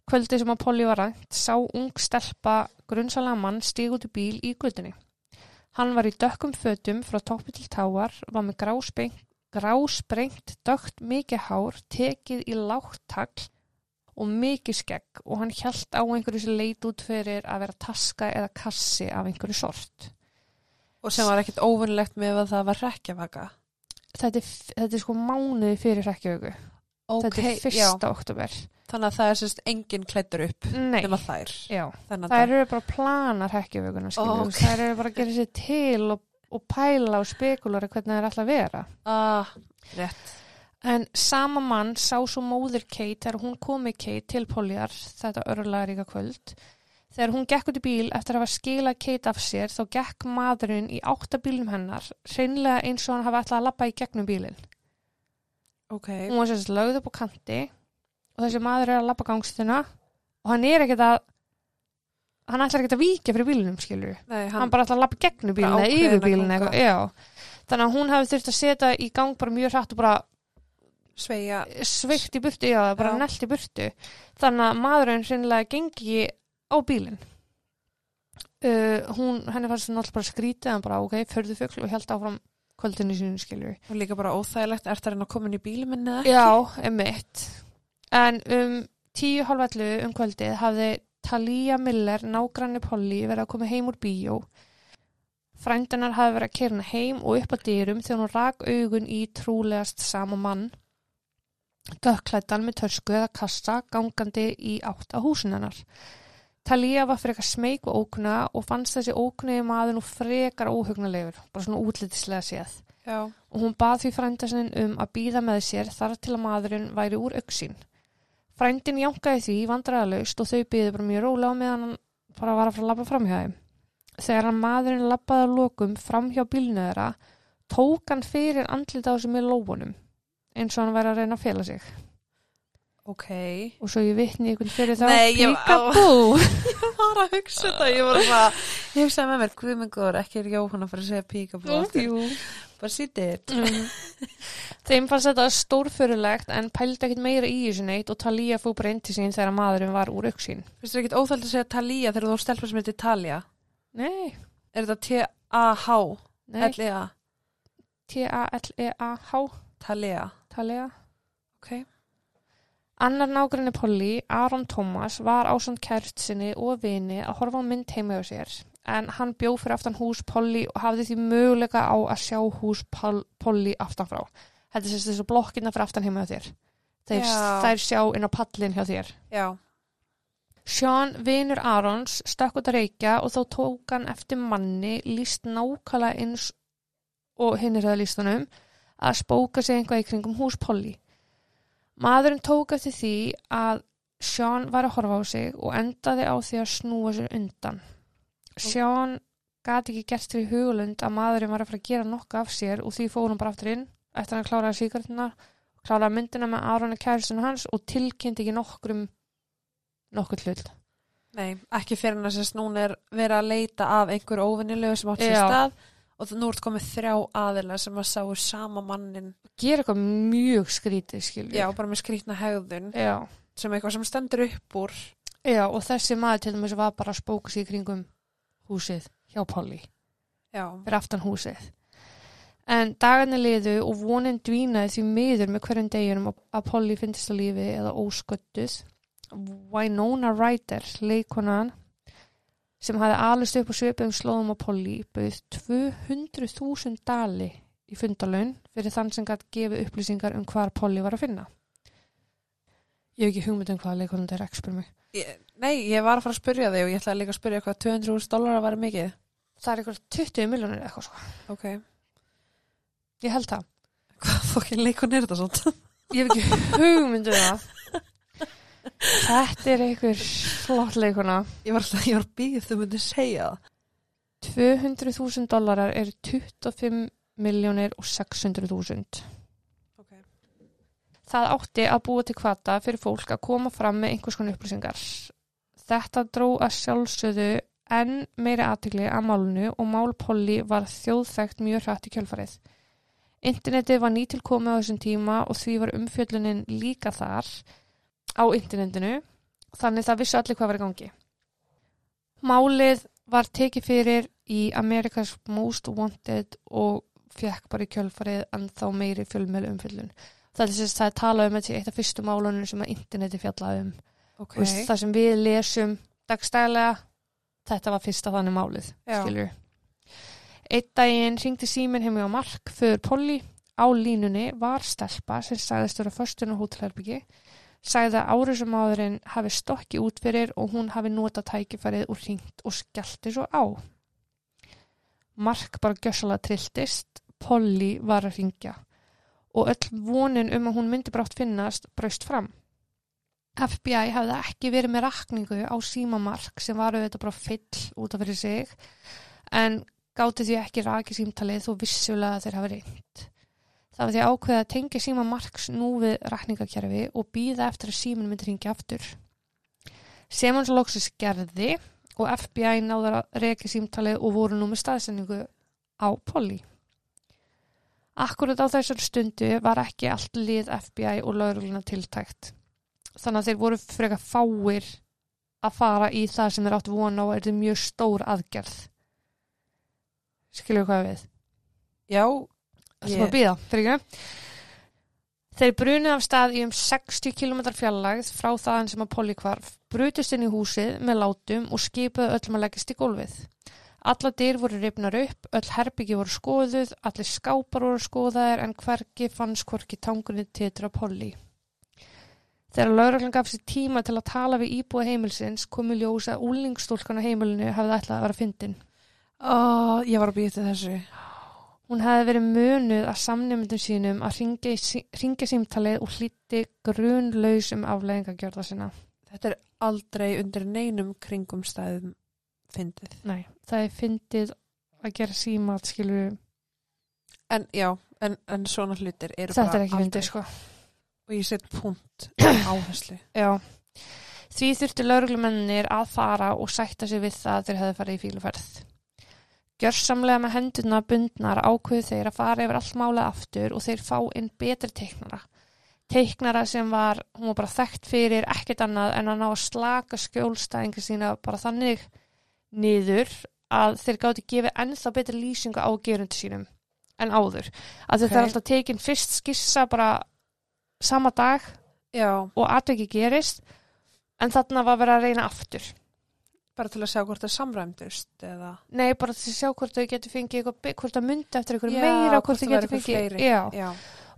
[0.09, 4.41] kvöldi sem að Polly var rænt sá ung stelpa grunnsalega mann stíg út í bíl
[4.41, 4.95] í gutinni.
[5.77, 8.57] Hann var í dökkum fötum frá toppi til táar, var með
[9.53, 13.51] grásprengt, dögt mikið hár, tekið í lágt tagl
[14.17, 18.31] og mikið skegg og hann hjælt á einhverju sem leit út fyrir að vera taska
[18.33, 20.11] eða kassi af einhverju sort.
[21.05, 23.47] Og sem var ekkit óvinnlegt með að það var rekkjavaka.
[24.21, 26.51] Þetta er, þetta er sko mánuði fyrir Reykjavíku.
[27.23, 28.57] þetta er fyrsta oktober.
[28.91, 31.53] Þannig að það er sérst engin klættur upp Nei, nema þær.
[31.71, 31.85] já.
[32.11, 34.41] Þannig Það að eru bara að plana Reykjavíkuna, skiljum.
[34.43, 34.51] Okay.
[34.51, 34.61] ok.
[34.67, 38.29] Það eru bara að gera sér til og, og pæla og spekulera hvernig það er
[38.29, 38.83] alltaf að vera.
[39.07, 39.53] ah,
[39.95, 40.33] rétt.
[40.81, 45.45] En sama mann sá svo móðir Kate þegar hún kom með Kate til Poljar þetta
[45.53, 46.55] örlega ríka kvöld.
[47.11, 50.27] Þegar hún gekk út í bíl eftir að hafa skilað Kate af sér þá gekk
[50.31, 54.57] maðurinn í áttabílnum hennar hreinlega eins og hann hafa ætlað að labba í gegnum bílinn.
[55.91, 56.09] Ok.
[56.31, 57.61] Hún var sérst lögð upp á kanti
[58.39, 61.19] og þessi maður er að labba gangstina og hann er ekkert að
[62.51, 65.19] hann ætlar ekkert að víkja fyrir bílunum skilur Nei, hann, hann, bara ætlar að labba
[65.19, 66.55] í gegnum bílinn Bara eða yfir ganga.
[66.55, 66.97] eitthvað, já.
[67.71, 70.15] Þannig að hún hafi þurft að setja í gang bara mjög hratt og bara
[71.21, 71.65] sveigja.
[71.87, 73.19] sveikt í burtu, já, bara Já.
[73.23, 73.89] nelt í burtu
[74.41, 76.29] þannig að maðurinn hreinlega gengi
[76.71, 77.19] á bílinn
[78.65, 82.39] uh, hún, henni fannst náttúrulega bara skrítið en bara ok, förðu fugl og held áfram
[82.81, 84.87] kvöldinu sínu skilur Og líka bara óþægilegt.
[84.89, 86.25] Er það að koma inn í bílum minni eða?
[86.25, 87.45] já, emitt
[88.17, 88.75] en um
[89.17, 94.39] tíu hálfallu um kvöldið hafði Talía Miller, nágranni Polly verið að koma heim úr bíó
[95.61, 99.21] frændunar hafði verið að kerna heim og upp að dyrum þegar hún rak augun í
[99.37, 100.71] trúlegast sama mann
[102.05, 105.77] dökklættan með törsku eða kassa gangandi í átt að húsin hennar.
[106.67, 111.65] Talía var frekar smeyk og ókna og fannst þessi ókniði maður nú frekar óhugnalegur, bara
[111.65, 112.75] svona útlitislega séð.
[113.07, 113.25] Já.
[113.27, 117.19] Og hún bað því frændasinn um að býða með sér þar til að maðurinn væri
[117.19, 117.75] úr auksín.
[118.61, 121.97] Frændin jánkaði því vandræðalaust og þau byði bara mjög rólega á meðan hann
[122.41, 123.55] bara var að fara að labba fram hjá þeim.
[124.21, 127.09] Þegar maðurinn labbaði að lokum fram hjá bílnu þeirra,
[127.73, 129.95] tók hann fyrir andlita á þessu með lófunum,
[130.57, 131.83] eins og hann væri að reyna að fela sig.
[133.11, 133.27] Ok.
[133.81, 136.37] Og svo ég vitni ykkur fyrir þá Nei, ég- Peekaboo.
[136.71, 137.87] Ég var að hugsa þetta.
[137.91, 138.41] Ég var bara,
[138.95, 141.25] ég hugsaði með mér, guðmengur, ekki er Jóhann að fara að segja.
[142.05, 142.19] Jú.
[142.81, 142.99] Bara.
[143.57, 143.89] Mm.
[144.89, 148.93] Þeim fannst þetta stórfurulegt en pældi ekkit meira í þessu neitt og Talía fór bara
[148.95, 150.63] inn til sín þegar maðurinn var úr auksín.
[150.81, 153.41] Finnst þér ekkit óþælt að segja Talía þegar þú er stelpa sem heitir Talía?
[154.01, 154.31] Nei,
[154.73, 155.99] Er þetta T-A-H?
[156.71, 157.03] L-E-A?
[158.13, 159.43] T-A-L-E-A-H,
[159.85, 160.31] Talía.
[160.51, 160.91] Talía.
[161.61, 161.87] Ok.
[163.01, 167.95] Annar nágrinni Polly, Aron Thomas, var ásand kært sinni og vini að horfa á mynd
[167.97, 168.57] heima hjá sér.
[168.85, 172.83] En hann bjó fyrir aftan hús Polly og hafði því möguleika á að sjá hús
[172.93, 174.21] Pol Polly aftan frá.
[174.75, 176.53] Þetta er þessu blokkina fyrir aftan heima hjá þér.
[177.11, 177.27] Þeir,
[177.65, 179.13] þær sjá inn á pallin hjá þér.
[179.33, 179.47] Já.
[180.71, 186.21] Sean, vinur Arons, stökk út að reykja og þá tók hann eftir manni líst nákvæmlega
[186.21, 186.51] eins
[187.41, 188.45] og hinn er það lístunum
[189.01, 190.97] að spóka sig einhvað í kringum hús Polly.
[192.01, 193.15] Maðurinn tók eftir því
[193.53, 193.83] að
[194.21, 197.81] Sean var að horfa á sig og endaði á því að snúa sér undan.
[198.61, 199.17] Sean
[199.65, 202.83] gati ekki gert því hugulund að maðurinn var að fara að gera nokkuð af sér
[202.85, 205.29] og því fór hann bara aftur inn eftir að hann kláraði síkartina,
[205.87, 209.07] kláraði myndina með Aron og kæristinu hans og tilkynnti ekki nokkrum
[210.17, 210.65] nokkuð hlut.
[211.39, 215.13] Nei, ekki fyrir hann að sérst núna er verið að leita af einhver óvinnilegu sem
[215.13, 215.77] átt sér stað
[216.21, 221.23] og nú ert komið þrjá aðila sem að sáu sama mannin Gera eitthvað mjög skrítið,
[221.25, 221.55] skilur.
[221.57, 223.27] já, bara með skrýtna hegðun Já.
[223.57, 224.93] sem eitthvað sem stendur upp úr
[225.45, 228.05] Já, og þessi maður til dæmis var bara að spóka sig kringum
[228.69, 229.81] húsið hjá Polly,
[230.53, 231.57] já, fyrir aftan húsið.
[232.71, 237.31] En dagarnir liðu og vonin dvínaði því miður með hverjum deginum að- að Polly finnst
[237.31, 238.77] á lífi eða ósköttuð.
[239.73, 241.73] Winona Ryder, leikonan,
[242.81, 247.51] sem hafði alist upp á svipum slóðum á Polly, bauð 200.000 dali
[247.91, 251.45] í fundalun fyrir þann sem gætt gefið upplýsingar um hvar Polly var að finna.
[253.21, 254.87] Ég hef ekki hugmynd um hvað leikonan þetta er ekki spyr mig.
[255.19, 257.61] ég, nei, ég var að fara að spyrja þig og ég ætlaði líka að spyrja
[257.67, 259.11] hvað 200.000 dólar vera mikið
[259.61, 261.25] Það er eitthvað 20 miljónir eitthvað sko.
[261.53, 261.65] ok,
[263.27, 263.65] Ég held það.
[264.25, 265.75] hvað fokkin leikun er þetta svona
[266.17, 267.67] Ég hef ekki hugmyndu það.
[269.01, 270.23] Þetta er einhver
[270.65, 271.43] flott leikuna.
[271.67, 273.71] ég var alltaf, ég var býð þú myndir segja það
[274.41, 279.25] 200.000 dólarar er 25 miljónir og 600.000.
[280.01, 280.15] ok,
[281.29, 285.03] Það átti að búa til kvata fyrir fólk að koma fram með einhvers konar upplýsingar.
[285.91, 287.51] Þetta dró að sjálfsögðu
[287.91, 292.57] enn meiri aðtikli að málunu og mál Polly var þjóðþægt mjög hrætt í kjölfarið.
[293.51, 297.49] Internetið var nýtilkomið á þessum tíma og því var umfjöllunin líka þar
[298.37, 299.21] á internetinu,
[299.79, 301.11] þannig það vissu allir hvað var í gangi.
[302.41, 307.05] Málið var tekið fyrir í America's Most Wanted og
[307.37, 310.11] fekk bara í kjölfarið en þá meiri fjölmjölu umfyllun.
[310.57, 312.83] Það er þess að það er talað um þetta í eitt af fyrstu málunum sem
[312.83, 313.93] að interneti fjallaði um.
[314.41, 314.43] ok.
[314.45, 314.65] Okay.
[314.65, 315.95] Veist, það sem við lesum
[316.31, 316.97] dagstælega,
[317.71, 319.21] þetta var fyrsta þannig málið, Já.
[319.23, 319.53] skilur.
[320.71, 323.41] Eitt daginn ringdi síminn heim á Mark fyrir Polly.
[323.81, 327.23] Á línunni var stelpa sem sagðist vera föstun og hótelherbyggi.
[327.81, 332.65] Sagði að árisum áðurinn hafi stokki út fyrir og hún hafi notað tækifærið og ringt
[332.65, 333.65] og skellti svo á.
[335.41, 338.75] Mark bara gjössalega trilltist, Polly var að ringja
[339.57, 342.51] og öll vonin um að hún myndi brátt finnast braust fram.
[343.59, 348.23] FBI hafði ekki verið með rakningu á símamark sem var auðvitað bara fyll út af
[348.23, 348.71] fyrir sig
[349.51, 349.81] en
[350.17, 353.25] gáti því ekki raki símtalið þó vissulega þeir hafi reynd.
[354.01, 358.31] Það var því ákveðið að tengja símamarks nú við rakningakerfi og býða eftir að símin
[358.31, 359.03] myndi ringja aftur.
[360.33, 361.75] Sem hans loksis gerði
[362.17, 365.43] og FBI náður að reki símtalið og voru nú með staðsendingu
[366.01, 366.63] á Polly.
[368.17, 372.55] Akkurat á þessar stundu var ekki allt lið FBI og laurugluna tiltækt
[373.19, 374.87] þannig að þeir voru frekar fáir
[375.61, 378.77] að fara í það sem þeir áttu vona og er þetta mjög stór aðgerð
[380.61, 381.27] skilju hvað við
[382.11, 382.25] Já,
[383.01, 384.21] það sem að býða, fyrir ekki
[385.61, 389.75] þeir brunið af stað í um 60 km fjarlægð frá þaðan sem að Polly kvarf
[389.93, 393.37] brutist inn í húsið með látum og skipuðu öllum að leggast í gólfið
[394.11, 399.29] alla dyr voru ripnar upp öll herbyggi voru skoðuð allir skápar voru skoðaðir en hvergi
[399.29, 401.35] fannst hvorki tangunni titra Polly
[402.71, 407.19] Þegar lauraglan gaf sér tíma til að tala við íbúa heimilsins komu ljós að úlingstúlkan
[407.19, 408.77] á heimilinu hafði ætlað að vera fyndin.
[409.43, 409.59] Ó,
[410.07, 411.01] ég var að býta þessu.
[411.91, 417.73] Hún hefði verið mönuð að samnefndum sínum að ringja, sí ringja símtalið og hlýtti grunlaus
[417.75, 418.91] um afleggingagjörða sinna.
[419.31, 422.13] Þetta er aldrei undir neinum kringumstæðum
[422.71, 423.17] fyndið.
[423.27, 424.53] Nei, það er fyndið
[425.01, 426.31] að gera símat, skilur
[427.51, 427.89] En já,
[428.23, 430.05] en, en svona hlutir eru Þetta bara er ekki aldrei.
[430.05, 430.43] fyndið, sko.
[431.27, 432.29] Og ég set punkt
[432.71, 433.17] áherslu.
[433.35, 433.49] Já.
[434.51, 438.23] Því þurfti lauruglumennir að fara og sætta sig við það að þeir hefði farið í
[438.23, 438.69] fíluferð.
[439.81, 444.17] Gjörsamlega með hendurna bundnar ákveðu þeir að fara yfir allt málið aftur og þeir fá
[444.37, 445.39] inn betri teiknara.
[446.11, 450.19] Teiknara sem var, hún var bara þekkt fyrir ekkert annað en að ná að slaka
[450.21, 452.03] skjólstæðingar sína bara þannig
[452.77, 453.33] niður
[453.71, 456.67] að þeir gáti gefið ennþá betri lýsingu á gerundu sínum
[457.21, 457.71] en áður.
[458.09, 458.27] Að Ok.
[458.27, 458.29] okay.
[458.29, 460.11] þeir alltaf tekin fyrst skissa bara
[461.01, 461.65] sama dag
[462.13, 463.63] Já, og atveki gerist
[464.41, 465.85] en þarna var verið að reyna aftur
[466.79, 468.71] bara til að sjá hvort það samræmdust eða...
[468.97, 471.97] nei, bara til að sjá hvort þau getur fengið eitthvað, hvort það myndi eftir eitthvað
[471.99, 473.61] meira hvort þau það getur fengið já.
[473.75, 473.89] Já,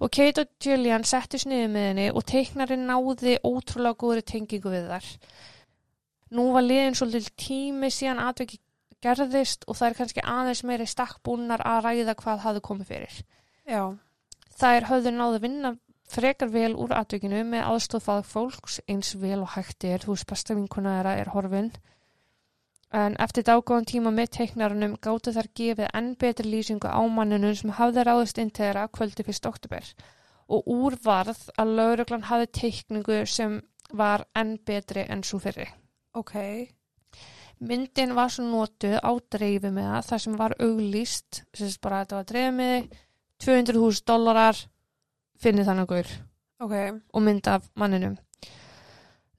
[0.02, 4.90] og Kate og Julian settu sniðu með henni og teiknarinn náði ótrúlega góðri tengingu við
[4.90, 5.10] þar
[6.32, 8.58] nú var liðin svolítið tími síðan atveki
[9.02, 13.16] gerðist og það er kannski aðeins meiri stakkbúnar að ræða hvað hafði komið fyrir.
[13.68, 13.82] Já,
[14.58, 15.72] þær höfðu náðu að vinna
[16.12, 20.56] frekar vel úr atvikinu með aðstóð fagfólks eins vel og hægt er, þú veist besta
[20.56, 21.72] vinkuna þeirra er horfin
[22.92, 27.72] en eftir dágóðan tíma með teiknarunum gáttu þær gefið enn betri lýsingu á mannunum sem
[27.78, 29.86] hafði ráðist inn til þeirra kvöldi fyrst oktober
[30.52, 33.60] og úr varð að lauruglan hafði teikningu sem
[33.96, 35.68] var enn betri enn svo fyrri.
[36.14, 36.34] ok.
[37.62, 42.02] Myndin var svo notuð á dreifi með það þar sem var auglýst, sem bara að
[42.02, 42.96] þetta var dreifið með
[43.44, 44.62] 200.000 dólarar
[45.38, 46.12] finnið þannig gaur
[46.62, 46.74] Ok,
[47.14, 48.16] og mynd af manninum.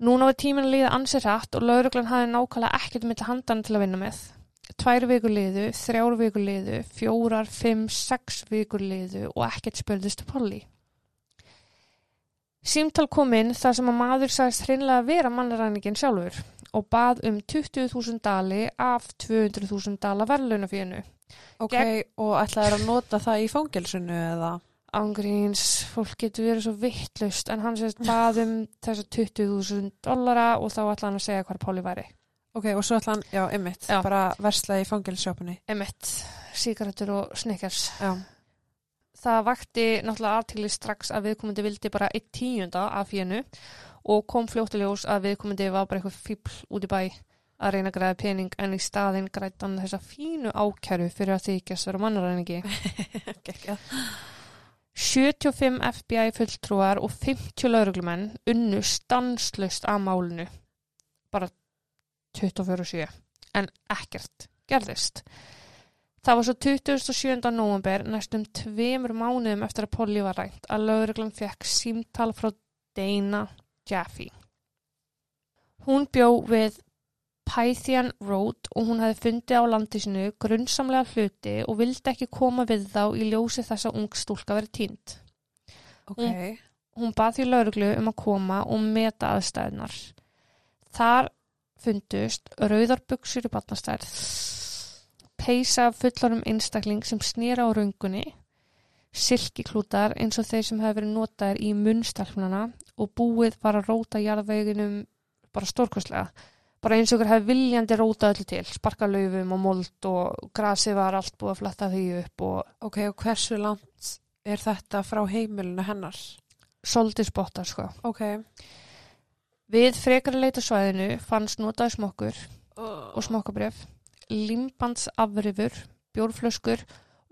[0.04, 3.78] Núna var tíminn að líða ansið rætt og lauruglan hafði nákvæmlega ekkert mitt handana til
[3.78, 4.18] að vinna með.
[4.80, 10.28] Tvær vikur liðu, þrjár vikur liðu, fjórar, fimm, sex vikur liðu og ekkert spöldist til
[10.28, 10.60] Polly.
[12.64, 16.42] Símtal kom inn þar sem að maður sagðist hreinlega að vera mannaræningin sjálfur
[16.74, 21.02] og bað um 20.000 dali af 200.000 dala verðlaunafínu.
[21.64, 21.76] ok,
[22.18, 24.54] og ætlaður að nota það í fangelsinu eða?
[24.98, 28.52] Ángríns, fólk getur verið svo vittlaust en hann sést bað um
[28.84, 32.06] þessa 20.000 dollara og þá ætla hann að segja hvar Póli væri.
[32.54, 33.98] Ok, og svo ætla hann, já, ymmit, Já.
[34.06, 35.58] bara verslaði í fangelsjópunni.
[35.74, 36.12] Emmett,
[36.54, 37.88] sígarettur og snickers.
[37.98, 38.14] Já,
[39.24, 43.40] Það vakti náttúrulega aðtili strax að viðkomandi vildi bara eitt tíunda af fínu
[44.12, 47.00] og kom fljóttiljós að viðkomandi var bara eitthvað fíbl út í bæ
[47.64, 52.02] að reyna að græða pening en í staðinn græði hann þessa fínu ákæru fyrir að
[52.04, 52.64] mannaræningi.
[53.38, 53.78] ekki.
[54.94, 60.46] 75 FBI fulltrúar og 50 lauruglumenn unnu stanslust að málinu.
[61.34, 61.50] Bara
[62.38, 63.08] 24-7
[63.58, 65.24] en ekkert gerðist.
[66.24, 67.52] Það var svo 27.
[67.52, 72.54] november næstum tveimur mánuðum eftir að Polly var rænt að lauruglan fekk símtal frá
[72.96, 73.44] Dana
[73.90, 74.30] Jaffe.
[75.84, 76.78] Hún bjó við
[77.44, 82.66] Pythian Road og hún hefði fundið á landi sinu grunnsamlega hluti og vildi ekki koma
[82.70, 85.18] við þá í ljósi þess að ung stúlka verið tínt.
[86.10, 86.24] Ok.
[87.00, 89.96] Hún bað því lauruglu um að koma og meta aðstæðunar.
[90.94, 91.30] Þar
[91.84, 94.08] fundust rauðarbuksur í batnastærð,
[95.42, 98.24] peisa af fullarum einstakling sem snýra á röngunni,
[99.14, 102.64] silkiklútar eins og þeir sem hefði verið notaðir í munnstalfnana
[102.98, 105.04] og búið var að róta jarðveginum
[105.54, 106.30] bara stórkostlega.
[106.84, 110.98] Bara eins og ykkur hefði viljandi róta öllu til, sparka laufum og mold og grasið
[111.00, 115.22] var allt búið að flatta því upp og Ok, og hversu langt er þetta frá
[115.32, 116.18] heimilinu hennar?
[116.84, 117.88] soldi spotta sko.
[118.04, 118.22] Ok.
[119.74, 122.42] Við frekar leita svæðinu fannst notaði smokkur
[122.76, 123.86] Og og smokkabref,
[124.30, 125.76] limbandsafrifur,
[126.14, 126.82] bjórflöskur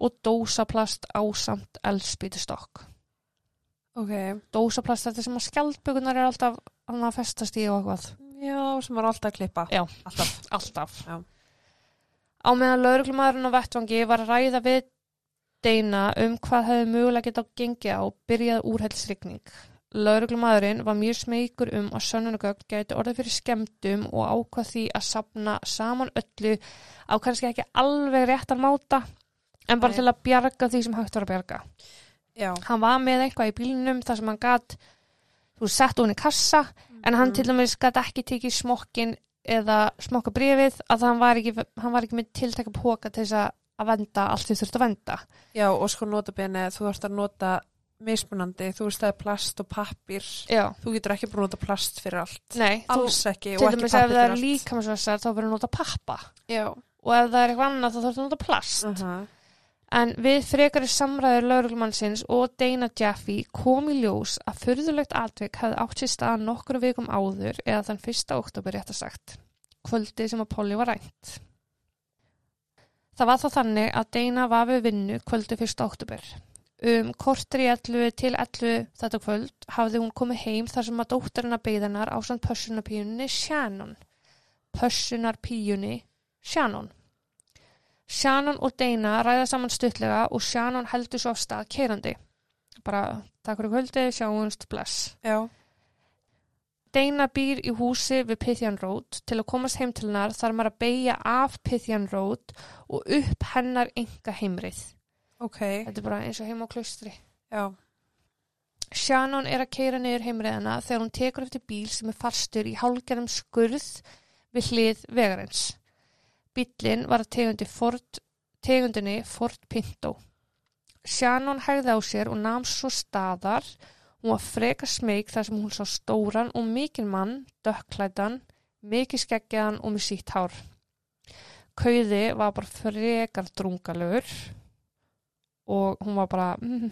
[0.01, 2.85] og dósaplast ásamt eldspýtustokk.
[3.97, 4.11] Ok.
[4.53, 8.30] Dósaplast þetta sem að skjaldbökunar er alltaf að festast í og eitthvað.
[8.41, 9.67] Já, sem var alltaf að klippa.
[9.69, 9.83] Já.
[10.09, 10.31] Alltaf.
[10.49, 10.95] Alltaf.
[11.05, 11.19] Já.
[12.41, 14.87] Á meðan lauruglumæðurinn á vettvangi var að ræða við
[15.61, 19.51] Deina um hvað hefði mögulega getað gengið á byrjað úrhælsrykning.
[19.93, 25.05] Lauruglumæðurinn var mjög smeykur um að sönnunagögn gæti orðið fyrir skemmtum og ákvað því að
[25.05, 26.55] sapna saman öllu
[27.05, 29.03] á kannski ekki alveg réttan máta
[29.67, 29.99] en bara Nei.
[29.99, 31.59] til að bjarga því sem hægt var að bjarga.
[32.39, 32.51] Já.
[32.65, 34.77] Hann var með eitthvað í bílnum þar sem hann gatt
[35.59, 36.63] þú sett hún í kassa
[37.05, 41.65] en hann til dæmis gatt ekki tekið smokkin eða smokka brefið að hann var ekki,
[41.81, 43.49] hann var ekki með tiltæka póka til þess
[43.81, 45.17] að venda allt því þurft að venda.
[45.57, 47.51] Já, og sko notabene, þú ert að nota
[48.01, 50.27] mismunandi, þú veist það er plast og pappir.
[50.49, 50.63] Já.
[50.81, 52.45] Þú getur ekki bara nota plast fyrir allt.
[52.61, 54.45] Nei, þú, Alls ekki, til og ekki dæmis ef pappir það fyrir er allt.
[54.45, 56.17] líkamsvæsar þá verður að nota pappa
[56.49, 56.65] Já.
[56.71, 58.85] og ef það er eitthvað annað þá þarf að nota plast.
[58.85, 59.21] Uh -huh.
[59.91, 65.79] En við frekari samræður lauruglumannsins og Dana Jaffe kom í ljós að furðulegt atvik hafði
[65.83, 68.35] átt sér stað nokkru vikum áður eða þann 1.
[68.37, 69.35] oktober rétt að sagt.
[69.83, 71.33] Kvöldi sem að Polly var rænt.
[73.19, 75.83] Það var þá þannig að Dana var við vinnu kvöldi 1.
[75.83, 76.23] oktober.
[76.91, 81.11] Um kortur í 11 til 11 þetta kvöld hafði hún komið heim þar sem að
[81.11, 83.97] dóttarina beigðanar á samt pössunarpíunni Shannon.
[84.79, 85.99] Pössunarpíunni
[86.39, 86.89] Shannon.
[88.11, 92.13] Shannon og Dana ræða saman stuttlega og Shannon heldur svo af stað keirandi.
[92.83, 95.15] Bara, takk fyrir kvöldi, sjáumst, bless.
[95.23, 95.47] Já.
[96.91, 99.21] Dana býr í húsi við Pythian Road.
[99.23, 102.51] Til að komast heim til hennar þarf maður að beigja af Pythian Road
[102.89, 104.81] og upp hennar enga heimrið.
[105.39, 105.61] Ok.
[105.61, 107.13] Þetta er bara eins og heim á klaustri.
[107.47, 107.71] Já.
[108.91, 112.75] Shannon er að keira niður heimriðina þegar hún tekur eftir bíl sem er fastur í
[112.75, 114.01] hálgerðum skurð
[114.51, 115.69] við hlið vegarins.
[116.55, 118.19] Bílinn var tegundi Ford,
[118.59, 120.17] tegundinni Ford Pinto.
[121.07, 123.65] Shannon hægði á sér og nam svo staðar.
[124.21, 128.41] Hún var freka smeg þar sem hún sá stóran og mikinn mann, dökklætan,
[128.83, 130.53] mikið skeggjaðan og með sítt hár.
[131.79, 134.27] Kauði var bara frekar drungalögur
[135.71, 136.91] og hún var bara, mm,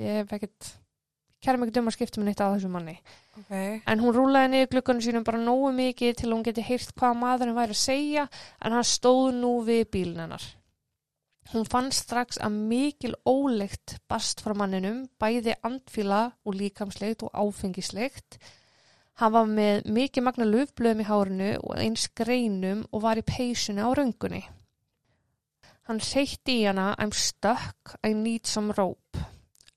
[0.00, 0.72] ég hef ekkert,
[1.44, 2.96] kærum ekkert um að skipta mér neitt á þessu manni.
[3.38, 3.52] Ok.
[3.86, 7.18] En hún rúlaði niður glukkanum sínum bara nógu mikið til að hún geti heyrt hvað
[7.22, 8.28] maðurinn væri að segja
[8.64, 10.46] en hann stóð nú við bílinn hennar.
[11.48, 18.36] Hún fann strax að mikil óleikt bast frá manninum, bæði andfíla og líkamsleikt og áfengislegt.
[19.18, 23.80] Hann var með mikið magna löfblöðum í hárinu og eins greinum og var í peysunni
[23.80, 24.44] á röngunni.
[25.88, 29.24] Hann reytti í hana, I'm stuck, I need some rope.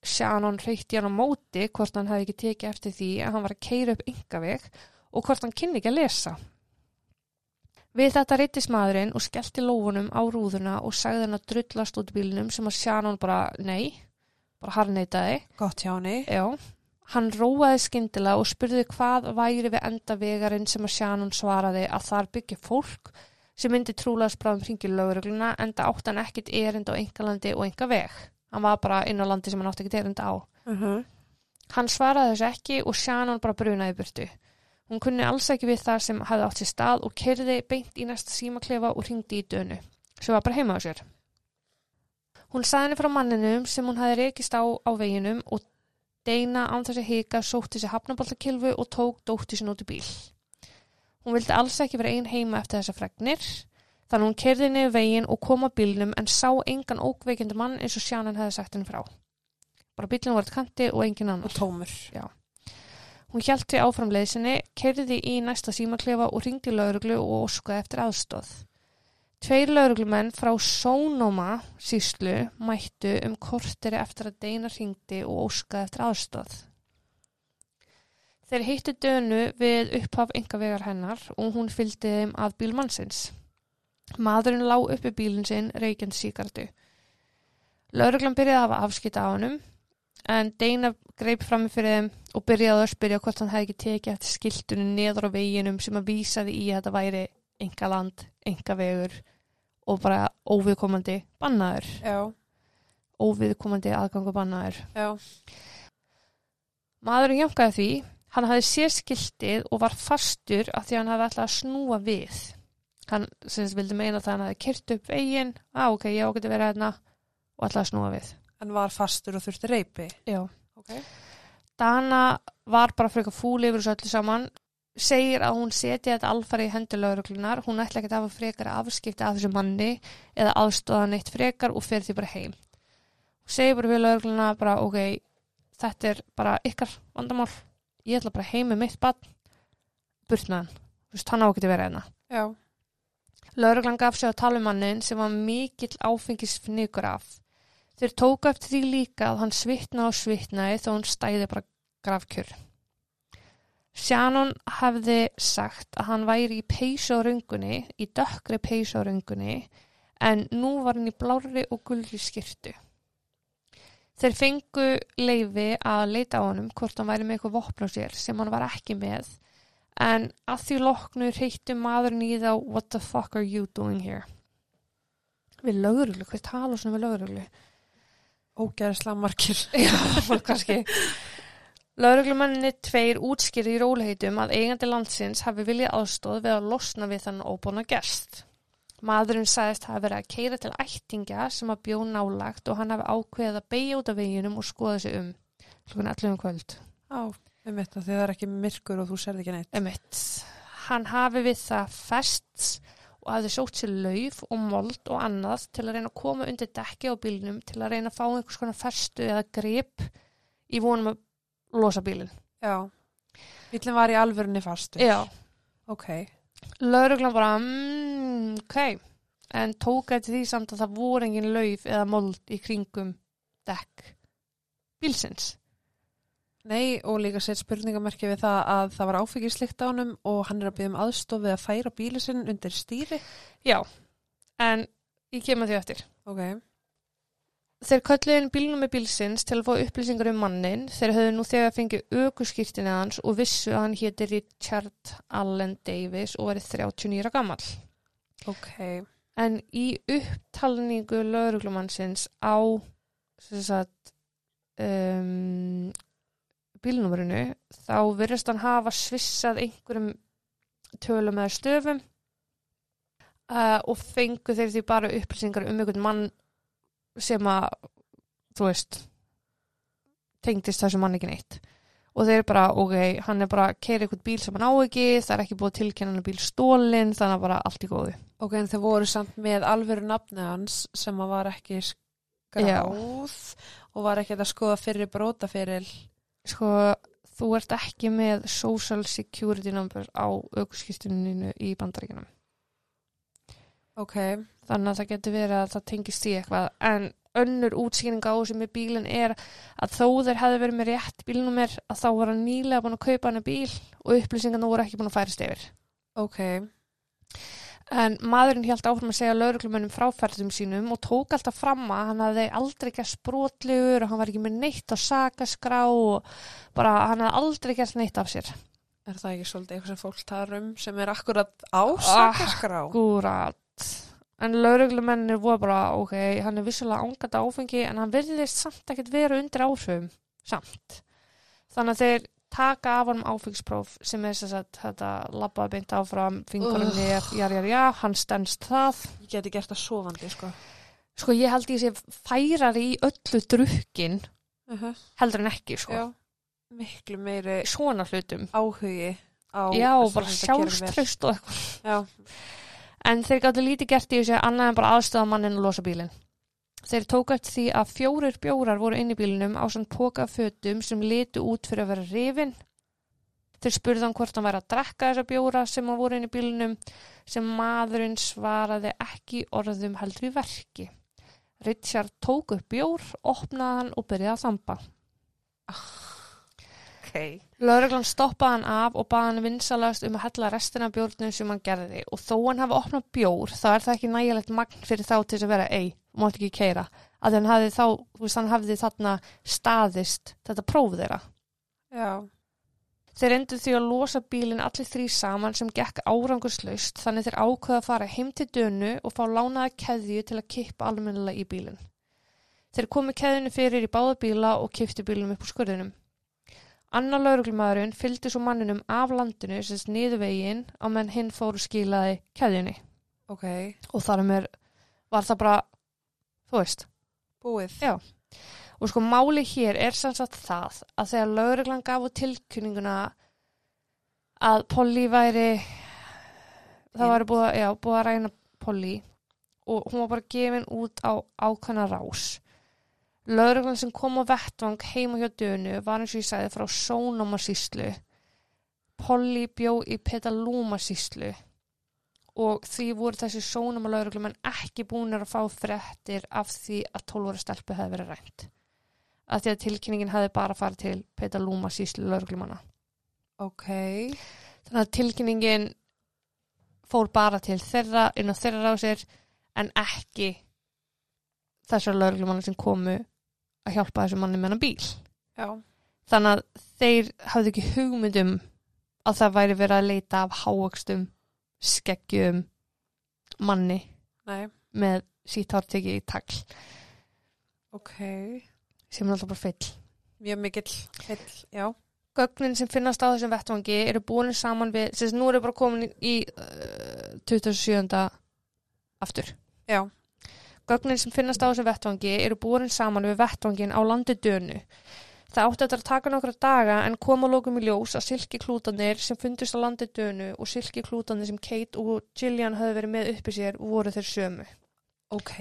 [0.01, 3.53] Shannon reytti hann á móti hvort hann hefði ekki tekið eftir því að hann var
[3.55, 4.65] að keira upp yngaveg
[5.11, 6.35] og hvort hann kynni ekki að lesa.
[7.97, 12.13] Við þetta reyttist maðurinn og skellti lófunum á rúðuna og sagði hann að drullast út
[12.15, 13.91] bílnum sem að Shannon bara, nei,
[14.63, 15.41] bara harneitaði.
[15.59, 16.21] Gott hjá henni.
[16.23, 16.45] Já,
[17.11, 22.07] hann róaði skyndilega og spurði hvað væri við enda vegarinn sem að Shannon svaraði að
[22.07, 23.11] þar byggja fólk
[23.59, 27.91] sem myndi trúlega spráðum hringið löguregluna enda átt hann ekkit erind á engalandi og enga
[27.91, 28.15] veg.
[28.51, 30.31] Hann var bara inn á landi sem hann átti ekkit erind á.
[30.65, 31.05] Uh -huh.
[31.71, 34.27] Hann svaraði þessu ekki og Shannon bara brunaði burtu.
[34.89, 38.05] Hún kunni alls ekki við það sem hafði átt sér stað og kerði beint í
[38.05, 39.77] næsta símaklefa og ringdi í dönu,
[40.19, 41.03] sem var bara heima á sér.
[42.51, 45.61] Hún saði henni frá manninum sem hún hafði rekist á á veginum og
[46.27, 50.09] Deina án þess að hika sótti sér hafnaboltakilfu og tók dótti út í bíl.
[51.25, 53.41] Hún vildi alls ekki vera ein heima eftir þessa fregnir,
[54.11, 57.95] þannig hún kerði niður veginn og kom að bílnum en sá engan ókveikindi mann eins
[57.95, 59.01] og Shannon hefði sagt henni frá.
[59.95, 61.47] Bara bílnum var kanti og engin annar.
[61.47, 61.93] Og tómur.
[63.31, 68.49] Hún hjælt því áframleiðsinni, kerði í næsta símaklefa og ringdi lauruglu og óskaði eftir aðstóð.
[69.41, 76.03] Tveir lauruglumenn frá Sónóma síslu mættu um korteri eftir að Deina ringdi og óskaði eftir
[76.09, 76.57] aðstóð.
[78.51, 83.29] Þeir hittu dönu við upphaf engavegar hennar og hún fylgdi þeim að bíl mannsins.
[84.17, 86.67] Maðurinn lá uppi bílinn sinn reykjandi síkartu.
[87.93, 89.57] Lauruglan byrjaði að afskita á hannum
[90.31, 94.13] en Deina greip fram fyrir þeim og byrjaði að spyrja hvort hann hefði ekki tekið
[94.13, 97.23] eftir skiltunum neður á veginum sem að vísaði í að þetta væri
[97.61, 99.17] enga land, enga vegur
[99.91, 102.17] og bara óviðkomandi bannaður, Já,
[103.21, 104.77] óviðkomandi aðgangu bannaður.
[104.95, 105.09] já,
[107.01, 107.89] Maðurinn jankaði því,
[108.37, 111.99] hann hafði séð skiltið og var fastur af því að hann hafði alltaf að snúa
[112.05, 112.39] við.
[113.11, 116.51] Hann sem vildi meina það að hann hafði kyrt upp veginn, á ok, ég ágæti
[116.51, 118.29] verið hérna og alltaf að snúa við.
[118.61, 120.07] en var fastur og þurfti reypi.
[120.29, 120.43] Já.
[120.77, 120.91] Ok.
[121.81, 122.37] Dana
[122.69, 124.43] var bara frekar fúl yfir þessu öllu saman,
[124.95, 128.69] segir að hún setja þetta alfari í hendur lauruglunar, hún ætla ekki að hafa frekar
[128.75, 129.89] afskipti af þessu manni
[130.35, 132.53] eða aðstóða neitt frekar og fer því bara heim.
[132.53, 134.99] Hún segir bara við laurugluna bara ok,
[135.81, 137.49] þetta er bara ykkar vandamál,
[138.05, 139.33] ég ætla bara heim með mitt barn,
[140.29, 140.73] burt með hann,
[141.09, 142.03] þú veist, hann á ekki að vera hérna.
[142.31, 142.43] Já,
[143.59, 147.25] Lauruglan gaf sig á talumannin sem var mikill áfengisfnigur af.
[147.99, 151.65] Þeir tóku eftir því líka að hann svitna og svitnaði þó hann stæði bara
[152.07, 152.53] grafkjör.
[153.91, 156.95] Shannon hefði sagt að hann væri í
[157.27, 158.57] röngunni, í dökkri
[159.03, 159.67] röngunni,
[160.21, 162.71] en nú var hann í blárri og gulri skirtu.
[164.15, 164.87] Þeir fengu
[165.17, 168.51] leifi að leita á honum hvort hann væri með eitthvað vopn á sér sem hann
[168.53, 169.27] var ekki með,
[169.99, 174.23] en að því loknu reyti maðurinn í þá What the fuck are you doing here?
[175.61, 177.43] Við löguruglu, hvað tala svona við löguruglu?
[178.59, 179.57] ógæðislega margir.
[179.85, 180.81] Já, kannski.
[182.01, 187.27] Lauruglumanninni tveir útskýrði í róliheitum að eigandi landsins hafi viljað aðstóð við að losna við
[187.27, 188.45] þann óbúna gest.
[189.05, 193.07] Maðurinn sagðist hafi verið að keira til ættingja sem að bjó nálagt og hann hafi
[193.09, 195.31] ákveðið að beigja út af veginum og skoða sig um.
[195.89, 196.77] Klukkan 11 um kvöld.
[197.11, 197.21] Já,
[197.65, 199.69] þetta, því það er ekki myrkur og þú serði ekki neitt.
[199.77, 200.21] Emitt.
[200.87, 202.71] Hann hafi við það fest
[203.21, 206.71] og hafði sótt sér lauf og mold og annað til að reyna að koma undir
[206.73, 210.05] dekki á bílnum til að reyna að fá einhvers konar festu eða grip
[210.71, 211.21] í vonum að
[211.77, 212.31] losa bílinn.
[212.63, 212.89] Já.
[213.71, 215.03] Bílinn var í alvörunni fastur.
[215.05, 215.21] Já.
[215.91, 216.09] Ok.
[216.81, 218.77] Lauruglan bara, mm, ok,
[219.53, 223.13] en tók eftir því samt að það voru engin lauf eða mold í kringum
[223.69, 224.13] dekk
[225.01, 225.55] bílsins.
[226.69, 230.61] Nei, og líka sett spurningamerki við það að það var áfengislikt á honum og hann
[230.61, 233.17] er að byggja um aðstof við að færa bíli sinn undir stýri.
[233.65, 233.79] Já,
[234.61, 234.85] en
[235.33, 236.03] ég kem að því eftir.
[236.29, 236.43] Ok.
[237.81, 240.83] Þeir kölluðu inn bílnum með bílsins til að fá upplýsingar um mannin.
[240.93, 246.35] Þeir höfðu nú þegar fengið aukuskýrtinni hans og vissu að hann héti Richard Allen Davis
[246.37, 247.57] og verið 39 ára gammal.
[248.45, 248.69] Ok.
[249.41, 252.61] En í upptalningu lauruglumannsins á
[253.41, 254.13] sem sagt,
[254.77, 255.89] um,
[256.85, 257.43] bílnúmerinu
[257.85, 260.11] þá virðist hann hafa svissað einhverjum
[261.01, 262.01] tölum eða stöfum
[263.51, 266.23] uh, og fengu þeir því bara upplýsingar um einhvern mann
[267.19, 267.67] sem að,
[268.57, 269.01] þú veist,
[270.45, 271.59] tengdist þessu mann ekki neitt.
[272.11, 275.05] Og þeir bara, ok, hann er bara að keira einhvern bíl sem hann á ekki,
[275.23, 278.15] það er ekki búið hann bíl stólinn, þannig að bara allt í góðu.
[278.41, 283.35] Ok, en þau voru samt með alvöru nafni hans sem að var ekki skráð
[283.91, 285.85] og var ekki að skoða fyrir brótaferil.
[286.47, 286.67] Sko,
[287.37, 292.27] þú ert ekki með social security number á aukurskýstuninu í bandaríkinum.
[293.99, 294.15] Ok.
[294.69, 297.09] Þannig að það getur verið að það tengist í eitthvað, en
[297.41, 299.33] önnur útskýring á sem með bílinn er
[299.79, 303.05] að þó þeir hefði verið með rétt bílnumir að þá var hann nýlega búin að
[303.05, 303.71] kaupa hann bíl
[304.03, 305.65] og upplýsingarna voru ekki búin að færast yfir.
[306.19, 306.39] Ok.
[307.91, 312.21] En maðurinn held áfram að segja lauruglumönnum fráfærtum sínum og tók alltaf fram að hann
[312.23, 316.29] hafði aldrei gert sprotlegur og hann var ekki með neitt á sakaskrá og
[316.77, 318.47] bara hann hafði aldrei gert neitt af sér.
[319.09, 322.81] Er það ekki svolítið eitthvað sem fólk talar um sem er akkurat á Ah, sakaskrá?
[322.93, 323.87] Gúrat.
[324.41, 326.15] En lauruglumennir voru bara, ok,
[326.45, 330.07] hann er vissulega ángata áfengi en hann virðist samt ekkert vera undir áhrifum.
[330.47, 331.01] Samt.
[331.75, 336.41] Þannig að þeir taka af honum áfengspróf sem er þess að þetta labbaði beint áfram,
[336.51, 339.01] fingurinn nef, jar, jar, jar, hann stendst það.
[339.23, 340.51] Ég geti gert það sofandi, sko.
[341.21, 341.91] Sko ég held ég sé
[342.27, 344.21] færari í öllu drukkin
[344.71, 344.95] Uh -huh.
[345.19, 345.93] heldur en ekki sko.
[345.93, 346.13] Já.
[346.71, 348.47] Miklu meiri Svona hlutum.
[348.53, 349.17] áhugi
[349.53, 349.63] á...
[349.75, 351.83] Já, bara sjálfströst og eitthvað.
[351.83, 352.05] Já.
[353.05, 356.09] En þeir gáttu lítið gert í þessu annað en bara aðstöða mannin og losa bílinn.
[356.81, 360.81] Þeir tók eftir því að fjórir bjórar voru inn í bílinum á svona póka fötum
[360.85, 362.53] sem litu út fyrir að vera rifin.
[363.61, 366.31] Þeir spurði hann hvort hann væri að drekka þessa bjóra sem hann voru inn í
[366.33, 366.73] bílinum
[367.29, 370.87] sem maðurinn svaraði ekki orðum heldur í verki.
[371.61, 374.79] Richard tók upp bjór, opnaði hann og byrjaði að þamba.
[377.11, 377.41] Ok.
[377.61, 381.61] Lögreglan stoppaði hann af og baði hann vinsalast um að hella restina bjórnum sem hann
[381.63, 385.17] gerði og þó hann hafi opnað bjór þá er það ekki nægilegt magn fyrir þá
[385.27, 386.87] til að vera ei, mátt ekki keira
[387.21, 387.85] að hann hafði þá,
[388.17, 391.19] þú veist, hann hafði þarna staðist þetta próf þeirra.
[391.93, 392.11] Já.
[393.21, 397.77] Þeir endur því að losa bílinn allir þrý saman sem gekk árangurslaust þannig þeir ákveða
[397.77, 401.77] að fara heim til dönu og fá lánaða keðju til að kippa almennilega í bílinn.
[402.71, 405.91] Þeir komu keðjunu fyrir í báða bíla og kipti bílinn upp úr skurðinum.
[406.91, 412.17] Annar lauruglumæðurinn fylgdi svo manninum af landinu sem sniðu veginn á menn hinn fóru skilaði
[412.35, 412.73] keðjunni
[413.31, 413.45] Ok.
[413.93, 414.47] og þar með
[415.11, 415.61] var það bara,
[416.51, 416.85] þú veist,
[417.41, 417.77] Búið.
[417.81, 417.95] Já.
[418.81, 422.97] Og sko máli hér er sem sagt það að þegar lauruglan gaf út tilkynninguna
[424.41, 425.47] að Polly væri
[426.97, 428.93] það væri búið, já, búið að ræna Polly
[429.71, 432.40] og hún var bara gefin út á ákvæmna rás.
[433.29, 437.91] Lauruglan sem kom á vettvang heima hjá dönu var eins og ég sagði frá Sónomasíslu.
[439.01, 441.29] Polly bjó í Petalúmasíslu
[442.41, 447.05] og því voru þessi sónum að lauruglumenn ekki búinir að fá fréttir af því að
[447.13, 448.45] 12 ára stelpu hefði verið rænt.
[449.31, 452.57] Að því að tilkynningin hefði bara farið til Petalúma síslu lauruglumanna.
[453.43, 453.67] Ok.
[454.67, 455.67] Þannig að tilkynningin
[456.87, 459.05] fór bara til þeirra, inn á þeirra rásir
[459.59, 460.33] en ekki
[461.69, 462.97] þessar lauruglumanna sem komu
[463.67, 464.87] að hjálpa þessu manni með hann bíl.
[465.37, 465.47] Já.
[466.11, 468.31] Þannig að þeir hafði ekki hugmyndum
[469.07, 471.05] að það væri verið að leita af hávöxtum,
[471.61, 472.43] skeggjum,
[473.41, 473.79] manni
[474.29, 474.47] Nei.
[474.73, 476.41] með sítt hárteki í tagl
[477.71, 477.93] Ok.
[478.91, 479.69] sem er alltaf bara fyll.
[480.21, 480.73] Mjög mikill
[481.07, 481.29] heill.
[481.53, 481.69] Já.
[482.17, 485.85] Gögnin sem finnast á þessum vettvangi eru búin saman við, sem nú eru bara komin
[485.87, 487.95] í, í uh, 27.
[489.01, 489.31] aftur.
[489.71, 489.85] Já.
[490.71, 494.61] Gögnin sem finnast á þessum vettvangi eru búin saman við vettvangin á landi dönu.
[495.31, 498.99] Það átti eftir að taka nokkra daga en koma lókum í ljós að silki klútanir
[499.03, 503.09] sem fundist á landi dönu og silki klútanir sem Kate og Gillian höfðu verið með
[503.13, 504.45] uppi sér voru þeir sömu.
[505.11, 505.33] Ok.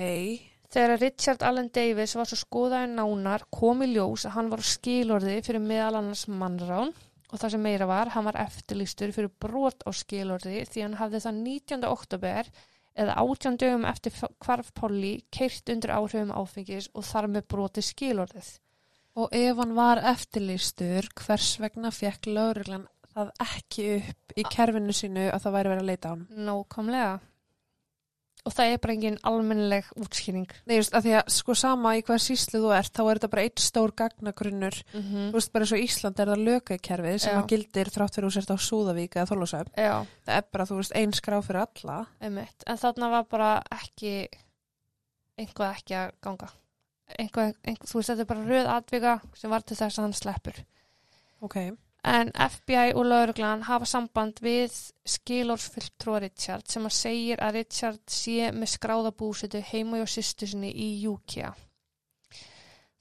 [0.71, 4.71] Þegar Richard Allen Davis var svo skoðaði nánar kom í ljós að hann var á
[4.71, 6.91] skilorði fyrir meðal annars mannrán
[7.31, 11.23] og það sem meira var, hann var eftirlýstur fyrir brot á skilorði því hann hafði
[11.27, 11.89] það 19.
[11.91, 12.53] oktober
[12.99, 14.15] eða 18 dögum eftir
[14.45, 18.51] hvarf Polly keirt undir áhrifum áfengis og þar með broti skilorðið.
[19.21, 25.27] Og ef hann var eftirlýstur, hvers vegna fekk lauruglan það ekki upp í kerfinu sínu
[25.31, 26.27] að það væri verið að leita á hann?
[26.47, 27.13] Nókomlega.
[28.49, 30.53] Og það er bara engin almennileg útskýring.
[30.65, 33.31] Nei, just að því að sko sama í hvað síslu þú ert, þá er þetta
[33.35, 34.79] bara eitt stór gagnagrunnur.
[34.95, 37.41] Mm Þú veist, bara eins og Ísland er það lögaukerfið sem Já.
[37.41, 39.69] að gildir þrátt fyrir þú sért á Súðavík eða Þorlósöf.
[39.77, 39.93] Já.
[40.25, 41.99] Það er bara, þú veist, ein skrá fyrir alla.
[42.21, 42.65] Einmitt.
[42.67, 44.15] En þarna var bara ekki
[45.41, 46.51] einhvað ekki að ganga.
[47.19, 50.17] Einhvað, einhvað, þú veist, þetta er bara röð atvika sem var til þess að hann
[50.17, 50.65] sleppur.
[51.45, 51.57] Ok.
[52.03, 54.73] En FBI og lauruglan hafa samband við
[55.05, 60.71] skilórsfulltrúa Richard sem að segir að Richard sé með skráða búsetu heima hjá sýstu sinni
[60.73, 61.53] í Júkja.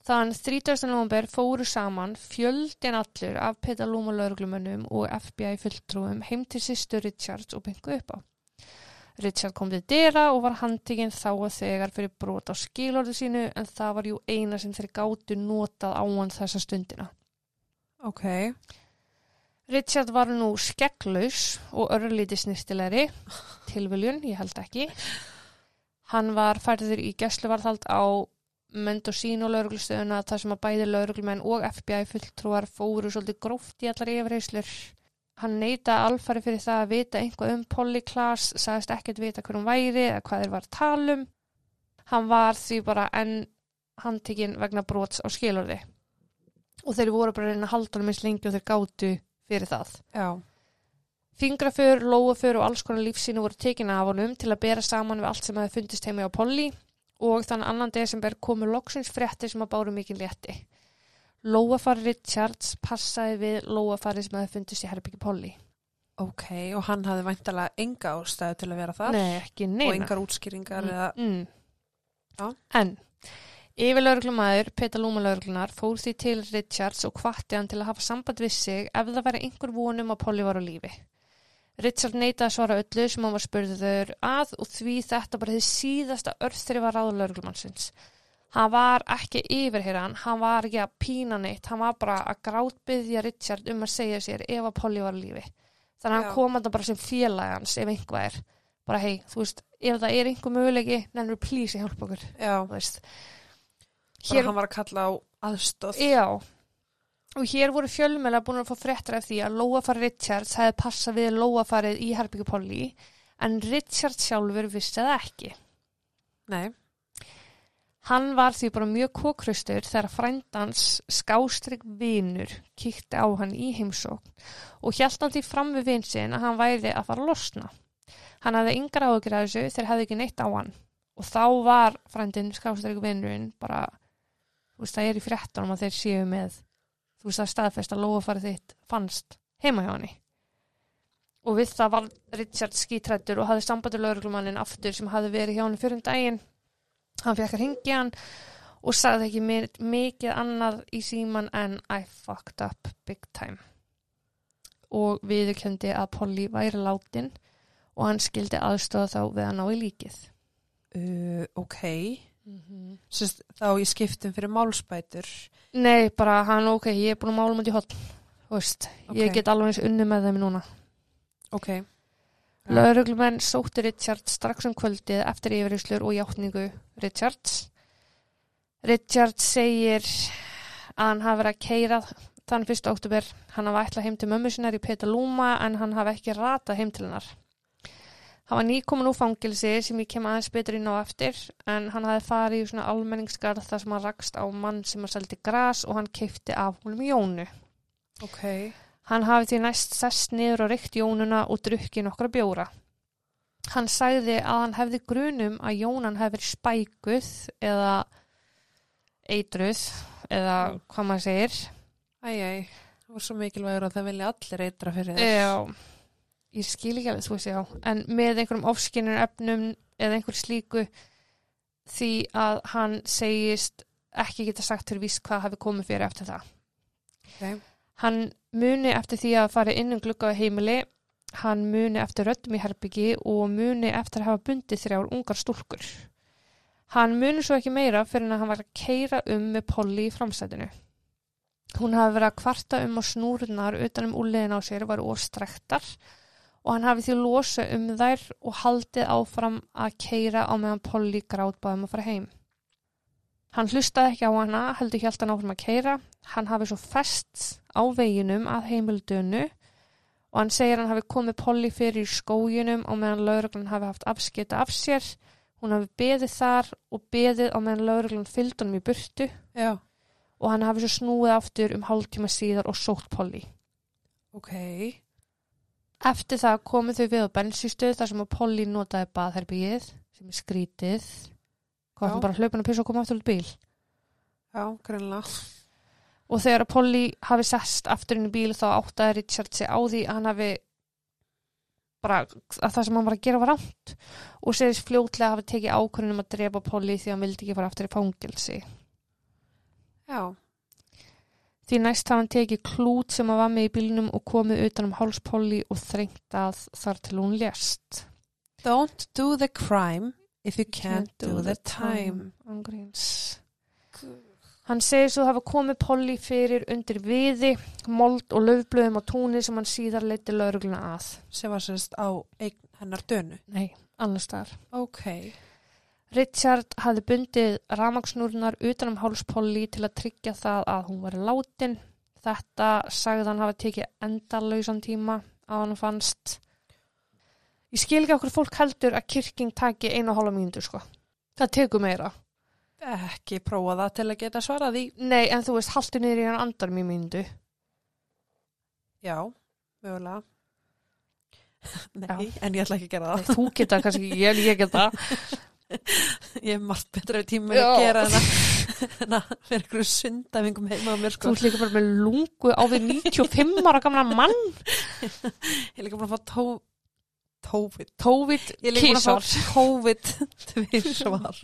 [0.10, 0.88] Þann 30.
[0.90, 7.56] november fóru saman fjöldin allur af Petalúma lauruglumönnum og FBI fulltrúum heim til sýstu Richards
[7.56, 8.18] og byngu upp á.
[9.24, 13.46] Richard kom til dyra og var handtikinn þá að þegar fyrir brot á skilorðu sínu
[13.52, 17.10] en það var jú eina sem þeir gátu notað á hann þessa stundina.
[18.08, 18.24] Ok.
[19.70, 23.04] Richard var nú skegglaus og örlítið snirtilegri,
[23.70, 24.88] tilviljun, ég held ekki.
[26.10, 28.26] Hann var færður í gæsluvarðhald á
[28.74, 34.14] Mendocino lauruglustöðuna þar sem að bæði lauruglumenn og FBI fulltrúar fóru svolítið gróft í allar
[34.16, 34.74] yfirheyslur.
[35.44, 39.62] Hann neyta alfari fyrir það að vita einhvað um Polly Klaas, sagðist ekkert vita hver
[39.62, 41.26] hún væri eða hvað þeir var að tala um.
[42.10, 43.40] Hann var því bara enn
[44.02, 45.78] handtekinn vegna brots á skilorði.
[46.90, 49.18] Og þeir voru bara reyna að halda hann eins lengi og þeir gátu
[49.50, 49.96] fyrir það.
[50.16, 50.28] Já.
[51.40, 55.30] Fingraför, lóaför og alls konar lífsínu voru tekin af honum til að bera saman við
[55.30, 56.68] allt sem hefði fundist heimi á Polly
[57.24, 60.56] og þann annan desember komu loksins frétti sem að báru mikið létti.
[61.48, 65.54] Lóafar Richards passaði við lóafari sem hefði fundist í herbyggi Polly.
[66.20, 66.44] Ok,
[66.76, 69.94] og hann hafði væntalega enga ástæðu til að vera þar Nei, ekki og neina.
[69.96, 71.12] engar útskýringar eða...
[71.16, 71.46] mm.
[72.40, 72.50] Já.
[72.82, 72.98] En
[75.00, 78.90] Lúma lauruglunar, fór því til Richards og hvatti hann til að hafa samband við sig
[78.92, 80.92] ef það væri einhver vonum að Polly var á lífi.
[81.80, 85.66] Richard neitaði að svara öllu sem hann var spurður að og því þetta bara þið
[85.70, 87.88] síðasta örþri var ráður lauruglumannsins.
[88.58, 93.24] Hann var ekki yfirheyra hann, var ekki að pína neitt, hann var bara að grátbyðja
[93.30, 95.48] Richard um að segja sér ef að Polly var á lífi.
[96.04, 98.40] Þannig að hann kom þetta bara sem félagans ef einhvað er.
[98.90, 102.32] Bara hei, þú veist, ef það er einhver möguleiki, nennur please að hjálpa okkur.
[102.36, 103.06] Já, Þú veist.
[104.24, 105.12] Bara hann var að kalla á
[105.50, 106.02] aðstóð.
[106.04, 106.26] Já,
[107.38, 111.18] Og hér voru fjölmjöla búin að fá fréttur af því að Lóafar Richards hefði passað
[111.20, 112.86] við Lóafarið í Herbyggi Polly
[113.46, 115.52] en Richards sjálfur vissi það ekki.
[116.50, 116.72] Nei.
[118.10, 122.50] Hann var því bara mjög kókrustur þegar frændans skástrygg vinur
[122.80, 124.34] kíkti á hann í heimsókn
[124.82, 127.70] og hjælt hann því fram við vinsinn að hann væri að fara að losna.
[128.42, 130.74] Hann hafði áhugur að þessu þegar hefði ekki neitt á hann
[131.20, 133.84] og þá var frændin skástrygg vinurinn bara,
[134.86, 136.58] veist það er í fréttunum að þeir séu með,
[137.20, 140.10] þú veist það staðfest að lofafarið þitt fannst heima hjá hann.
[141.50, 142.08] Og við það var
[142.40, 146.40] Richard skítrættur og hafði sambandur lauruglumannin aftur sem hafði verið hjá hann fyrir um daginn
[147.24, 148.12] hann fekk að ringja hann
[148.80, 153.58] og sagði ekki mi- mikið annað í síman en I fucked up big time
[154.96, 157.32] og viðurkendi að Polly væri látin
[157.96, 160.20] og hann skildi aðstöða þá við að ná í líkið
[160.90, 161.76] Uh, ok.
[162.50, 162.98] Mm -hmm.
[163.10, 165.28] Sist, þá í skiptum fyrir málspætur.
[165.74, 167.96] Nei, bara hann ok, ég er búin að mála mútið hotn
[168.50, 170.64] veist, ég get alveg eins unni með þeim núna
[171.52, 171.70] Ok.
[172.70, 176.68] Lauruglumenn sóttu Richard strax um kvöldið eftir yfirhyslur og játningu
[177.02, 177.72] Richards.
[178.86, 180.06] Richard segir
[180.94, 182.00] að hann hafi verið að keira
[182.46, 182.92] þann 1.
[182.92, 183.32] oktober.
[183.56, 186.94] Hann hafi ætlað heim til mömmu sinnar í Petaluma en hann hafi ekki ratað heim
[186.94, 187.26] til hennar.
[188.50, 191.38] Hann var nýkomin úr fangilsi sem ég kem aðeins betur inn á eftir
[191.70, 195.14] en hann hafi farið í svona almenningsgarð þar sem hann rakst á mann sem að
[195.14, 197.46] seldi gras og hann keipti af húnum Jónu.
[198.26, 198.42] Ok.
[199.12, 202.66] Hann hafi því næst sest niður og reykt Jónuna og drukki nokkra bjóra.
[203.76, 207.30] Hann sagði að hann hefði grunum að Jónan hefði verið spækuð
[207.70, 207.94] eða
[209.30, 209.84] eitruð
[210.34, 210.58] eða
[210.90, 211.60] hvað maður segir.
[212.26, 212.60] Æj, æj.
[213.06, 215.38] Það var svo mikilvægur að það vilja allir eitra fyrir þér.
[215.38, 215.54] Já,
[216.56, 217.60] ég skil ekki alveg, þú veist já,
[217.92, 219.66] en með einhverjum ofskinnur efnum
[220.00, 220.86] eða einhver slíku
[221.90, 223.86] því að hann segist
[224.20, 226.48] ekki geta sagt fyrir víst hvað hafi komið fyrir eftir það.
[227.30, 227.66] Ok.
[228.04, 228.22] Hann
[228.56, 230.80] muni eftir því að fara inn um glugga á heimili,
[231.44, 235.90] hann muni eftir röddum í herbyggi og muni eftir að hafa bundið þrjár ungar stúlkur.
[236.96, 240.14] Hann muni svo ekki meira fyrir að hann var að keira um með Polly í
[240.14, 240.70] framsætinu.
[241.78, 245.86] Hún hafi verið að kvarta um að snúrunar utan um úliðin á sér var óstrektar
[246.66, 251.22] og hann hafi því losa um þær og haldið áfram að keira á meðan Polly
[251.24, 252.28] grátbaðum að fara heim.
[253.56, 255.96] Hann hlustaði ekki á hana, heldur hjælt hann áfram að keira.
[256.36, 259.48] Hann hafi svo fest á veginum að heimildönu
[260.30, 264.06] og hann segir hann hafi komið Polly fyrir í skóginum og meðan lauruglan hafi haft
[264.10, 265.02] afskita af sér.
[265.60, 269.72] Hún hafi beðið þar og beðið á meðan lauruglan fylgd honum í burtu Já.
[270.40, 273.42] og hann hafi svo snúið aftur um hálftíma síðar og sótt Polly.
[274.38, 274.54] Ok.
[276.00, 280.38] Eftir það komu þau við á bensinstöð þar sem að Polly notaði baðherbyggið sem er
[280.38, 281.08] skrítið.
[282.00, 283.48] Hvað hann bara hlaupin að pissa og koma aftur út bíl.
[284.56, 285.34] Já, greinlega.
[286.30, 289.76] Og þegar að Polly hafi sest aftur inn í bíl þá áttaði Richard sig á
[289.76, 290.50] því að hann hafi
[292.00, 293.96] bara að það sem hann var að gera var rámt
[294.40, 297.72] og segist fljótlega hafi tekið ákvörðunum að drepa Polly því að hann vildi ekki fara
[297.72, 298.60] aftur í fangilsi.
[300.10, 300.22] Já.
[301.70, 304.88] Því næst hafa hann tekið klút sem að var með í bílnum og komið utan
[304.88, 308.00] um háls Polly og þrengt að þar til hún lést.
[308.66, 312.32] Don't do the crime if you can't do the time.
[312.50, 313.38] Ángríns.
[314.70, 317.56] Hann segir svo hafa komið Polly fyrir undir viði,
[317.86, 321.12] mold og löfblöðum á túni sem hann síðar leiti laurugluna að.
[321.30, 322.10] Sem var sérst á
[322.42, 323.38] eign hennar dönu.
[323.54, 323.70] Nei,
[324.02, 324.58] annars staðar.
[324.74, 325.06] Ok.
[326.16, 331.18] Richard hafði bundið ramagsnúrnar utan um háls Polly til að tryggja það að hún var
[331.30, 331.76] látin.
[332.26, 336.40] Þetta sagði hann hafa tekið endalausan tíma að hann fannst.
[337.70, 340.82] Ég skil ekki okkur fólk heldur að kirking taki einu og hálfa mínútu, sko.
[341.38, 342.10] Það tekur meira.
[342.80, 344.84] Ekki prófa það til að geta svarað í.
[345.04, 347.22] Nei, en þú veist, haltu niður í hann andar mjög mínútu.
[349.06, 349.20] Já,
[349.86, 350.24] mögulega.
[352.02, 352.40] Nei, Já.
[352.42, 353.32] en ég ætla ekki að gera það.
[353.36, 354.90] Þú geta kannski, ég, ég geta.
[356.48, 358.16] Ég er margt betra tíma að gera en
[359.18, 361.34] að, fyrir einhverju sundavingum heima á mér Þú sko.
[361.36, 364.36] ert líka bara með lungu á við 95 ára gamla mann.
[365.76, 366.46] Ég er líka búin að fá tó,
[367.50, 367.92] tófið.
[368.02, 369.30] Tóvit Ég er líka búin að kísar.
[369.30, 370.12] fá tófið
[370.50, 371.42] tvisvar.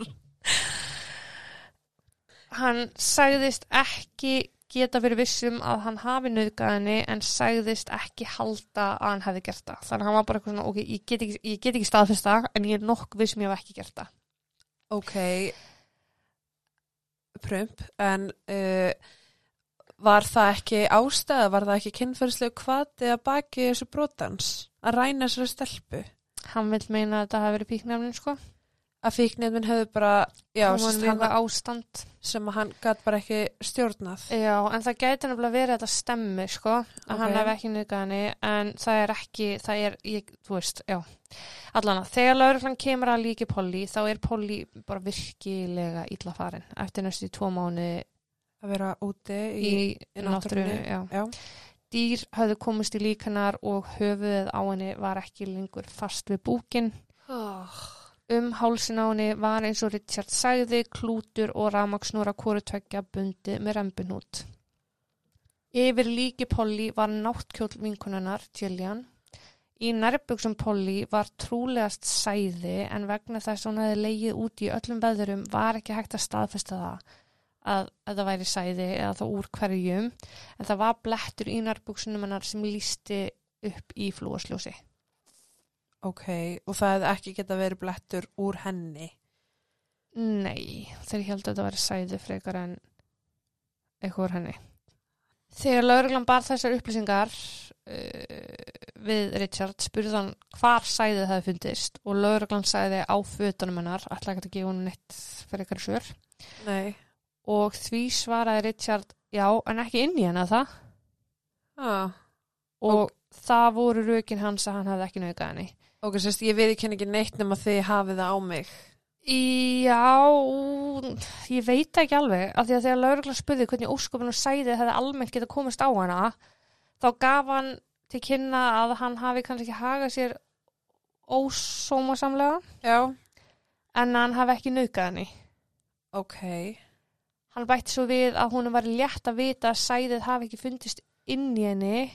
[2.56, 4.36] Hann sagðist ekki
[4.72, 9.64] geta verið vissum að hann hafi nöðgæðinni en sagðist ekki halda að hann hefði gert
[9.68, 9.82] það.
[9.88, 12.68] Þannig að hann var bara eitthvað svona, ok, ég get ekki, ekki staðfist það en
[12.68, 14.10] ég er nokk vissum ég hef ekki gert það.
[14.94, 15.14] Ok,
[17.42, 18.92] prump, en uh,
[19.98, 24.50] var það ekki ástæða, var það ekki kynferðislega hvati að baki þessu brotans?
[24.86, 26.02] Að ræna þessari stelpu?
[26.52, 28.36] Hann vil meina að þetta hafi verið píknefnin, sko.
[29.06, 30.12] Að fíknefnin hefðu bara,
[30.56, 34.24] já, ástand sem að hann gætt bara ekki stjórnað.
[34.34, 36.74] Já, en það gæti nefnilega verið þetta stemmi, sko,
[37.06, 37.20] að Ok.
[37.22, 40.98] hann hef ekki nöðgað henni, en það er ekki, það er, ég, þú veist, já.
[41.76, 46.64] Allan að þegar lauruglan kemur að líki Polly, þá er Polly bara virkilega illa farin
[46.76, 47.88] eftir næstu tvo mánu
[48.64, 50.78] Að vera úti í, í, náttúrunni.
[50.88, 51.02] Já.
[51.12, 51.24] Já.
[51.92, 56.88] Dýr hafðu komist í líkanar og höfuðið á henni var ekki lengur fast við búkin.
[57.28, 57.76] Oh.
[58.26, 63.60] Um hálsin á henni var eins og Richard sagði, klútur og ramaksnúra kóru tveggja bundi
[63.62, 64.40] með rembinút.
[65.76, 69.04] Yfir líki Polly var náttkjóll vinkununnar, Gillian.
[69.78, 74.72] Í nærbuksum Polly var trúlegast sæði en vegna þess að hún hefði leigið út í
[74.72, 77.14] öllum veðurum var ekki hægt að staðfesta það
[77.66, 82.26] að, að það væri sæði eða þá úr hverjum en það var blettur í nærbuksunum
[82.26, 83.22] hennar sem lísti
[83.70, 84.72] upp í flúasljósi.
[86.04, 86.26] Ok,
[86.66, 89.08] og það hefði ekki geta verið blettur úr henni.
[90.16, 92.76] Nei, þeir heldur að þetta væri sæði frekar en
[94.00, 94.54] eitthvað úr henni.
[95.56, 102.18] Þegar lauruglan bar þessar upplýsingar uh, við Richard spurði hann hvar sæðið það fundist og
[102.20, 105.16] lauruglan sæði á fötunum hennar, alltaf ekki að gefa hún neitt
[105.50, 106.10] fyrir eitthvað svör
[106.66, 106.96] Nei.
[107.48, 110.74] og því svaraði Richard já, en ekki inn í hennar það
[111.76, 112.08] Ah.
[112.80, 113.10] og
[113.44, 115.66] það voru rökin hans að hann hafði ekki naukað henni.
[116.06, 118.68] Ok, sérst, ég veit ekki ekki neitt nema þið hafið það á mig.
[119.26, 120.28] Já,
[121.50, 125.32] ég veit ekki alveg, af því að þegar lauruglan spurði hvernig óskupinu sæði hefði almennt
[125.34, 126.28] geta komist á hana,
[127.02, 127.72] þá gaf hann
[128.06, 130.36] til kynna að hann hafi kannski ekki hagað sér
[131.26, 133.10] ósómasamlega, Já.
[133.98, 135.26] en hann hafi ekki naukað henni.
[136.14, 136.38] Ok.
[137.56, 141.02] Hann bætti svo við að hún var létt að vita að sæðið hafi ekki fundist
[141.26, 142.06] inn í henni,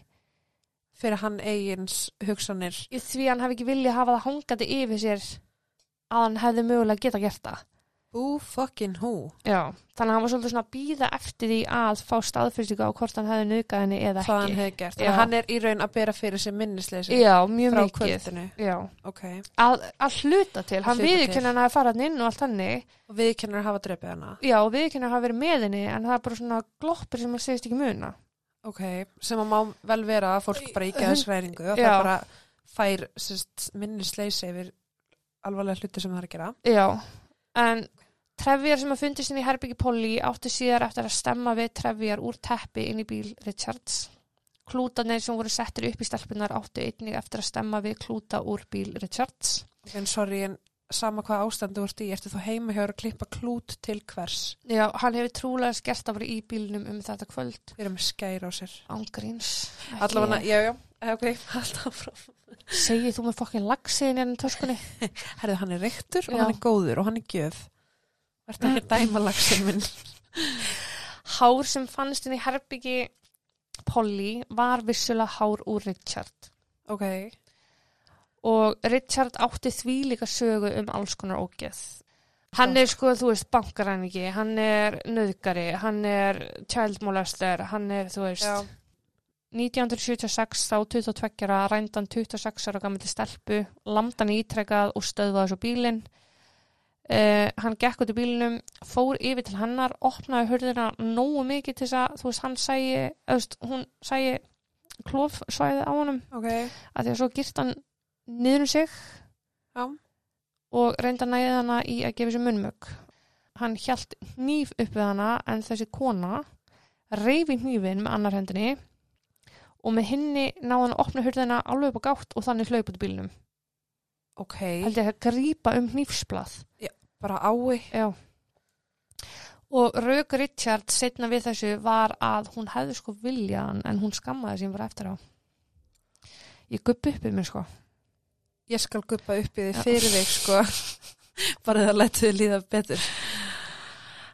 [0.94, 2.76] Fyrir hann eigins hugsanir.
[2.92, 5.22] í því hann hafi ekki viljað hafa það hangandi yfir sér
[6.12, 7.68] að hann hefði mögulega geta gert það.
[8.12, 9.32] Who fucking who?
[9.48, 12.92] Já, þannig að hann var svolítið svona að býða eftir því að fá staðfyrstingu á
[12.92, 14.58] hvort hann hefði naukað henni eða Hvað hann ekki.
[14.60, 14.98] hefði gert.
[14.98, 18.02] Þannig að hann er í raun að bera fyrir sig minnisleysi Já, mjög frá mikið.
[18.02, 18.44] kvöldinu.
[18.60, 18.76] Já,
[19.08, 19.22] Ok.
[19.64, 20.82] að, að hluta til.
[20.84, 21.44] Hann til.
[21.46, 22.84] hann að fara hann inn og allt hannig.
[23.08, 24.38] Og við kennur hafa drefið hana.
[24.44, 27.30] Já, og viðurkenna hann hafa verið með henni en það er bara svona gloppir sem
[27.32, 28.12] hann segist ekki muna.
[28.68, 28.82] Ok.
[29.24, 29.58] Sem að má
[29.90, 31.88] vel vera að fólk bara í geðsræringu og Já.
[31.88, 32.18] það bara
[32.72, 34.72] fær sérst, minnisleysi yfir
[35.48, 36.50] alvarlega hluti sem það er að gera.
[36.70, 36.86] Já,
[37.62, 37.84] en
[38.42, 42.24] trefjar sem að fundist inn í herbyggi Polly áttu síðar eftir að stemma við trefjar
[42.24, 44.04] úr teppi inn í bíl Richards.
[44.72, 48.64] Klútanir sem voru settir upp í stelpunar áttu einnig eftir að stemma við klúta úr
[48.72, 49.64] bíl Richards.
[49.98, 50.58] En sorry, en
[50.96, 54.56] sama hvað ástandu úr í, ertu þá heima hjá að klippa klút til hvers?
[54.70, 57.74] Já, hann hefur trúlega skert að vera í bílnum um þetta kvöld.
[57.76, 58.76] Við erum með skæra á sér.
[58.96, 59.52] Ángríns.
[60.00, 60.74] Allavega, já, já,
[61.14, 61.26] ok,
[61.62, 62.14] alltaf frá.
[62.72, 64.78] Segið þú með fokkin lagsiðin hérna í töskunni?
[65.42, 66.42] Herðu, hann er reyktur og Já.
[66.44, 67.64] hann er góður og hann er gjöf.
[68.48, 69.84] Verður ekki að dæma lagsinn minn.
[71.38, 72.98] Hár sem fannst inn í herbyggi
[73.88, 76.52] Polly var vissulega hár úr Richard.
[76.92, 77.04] Ok,
[78.48, 81.82] Og Richard átti því líka sögu um alls konar ógeð.
[82.58, 88.10] Hann er sko, þú veist, bankaræningi, hann er nöðgari, hann er child molester, hann er,
[88.12, 88.58] þú veist, já,
[89.56, 96.02] 1976 þá 22 ára rændan 26 ára gammal stelpu, lamdan ítrekað og stöðvaði svo bílinn.
[97.12, 101.88] Uh, hann gekk út í bílinum, fór yfir til hennar, opnaði hurðina nógu mikið til
[101.88, 104.36] þess að, þú veist, hann þú veist, hún sægi
[105.08, 107.74] klófsvæði á honum, ok, að því að svo girt hann
[108.40, 108.88] niður um sig
[109.76, 109.84] já,
[110.72, 112.88] og reynda að næða hana í að gefa sér munnmögg.
[113.62, 116.40] Hann hjælt hníf upp við hana en þessi kona
[117.12, 118.70] reyfi hnífin með annar hendinni
[119.84, 122.90] og með hinni náði hann að opna hurðina alveg upp á gátt og þannig hlaup
[122.90, 123.30] út í bílnum.
[124.42, 126.64] ok, Held ég að grípa um hnífsblað.
[127.22, 127.82] bara ái.
[127.94, 128.14] Já.
[129.72, 134.64] Og rauk Richard setna við þessu var að hún hefði sko viljaðan en hún skammaði
[134.64, 135.16] sín bara eftir á.
[136.72, 137.66] Ég guppi upp um mig sko.
[138.72, 140.60] Ég skal guppa upp í því fyrir þig, sko.
[141.66, 143.08] bara það lættu þið líða betur.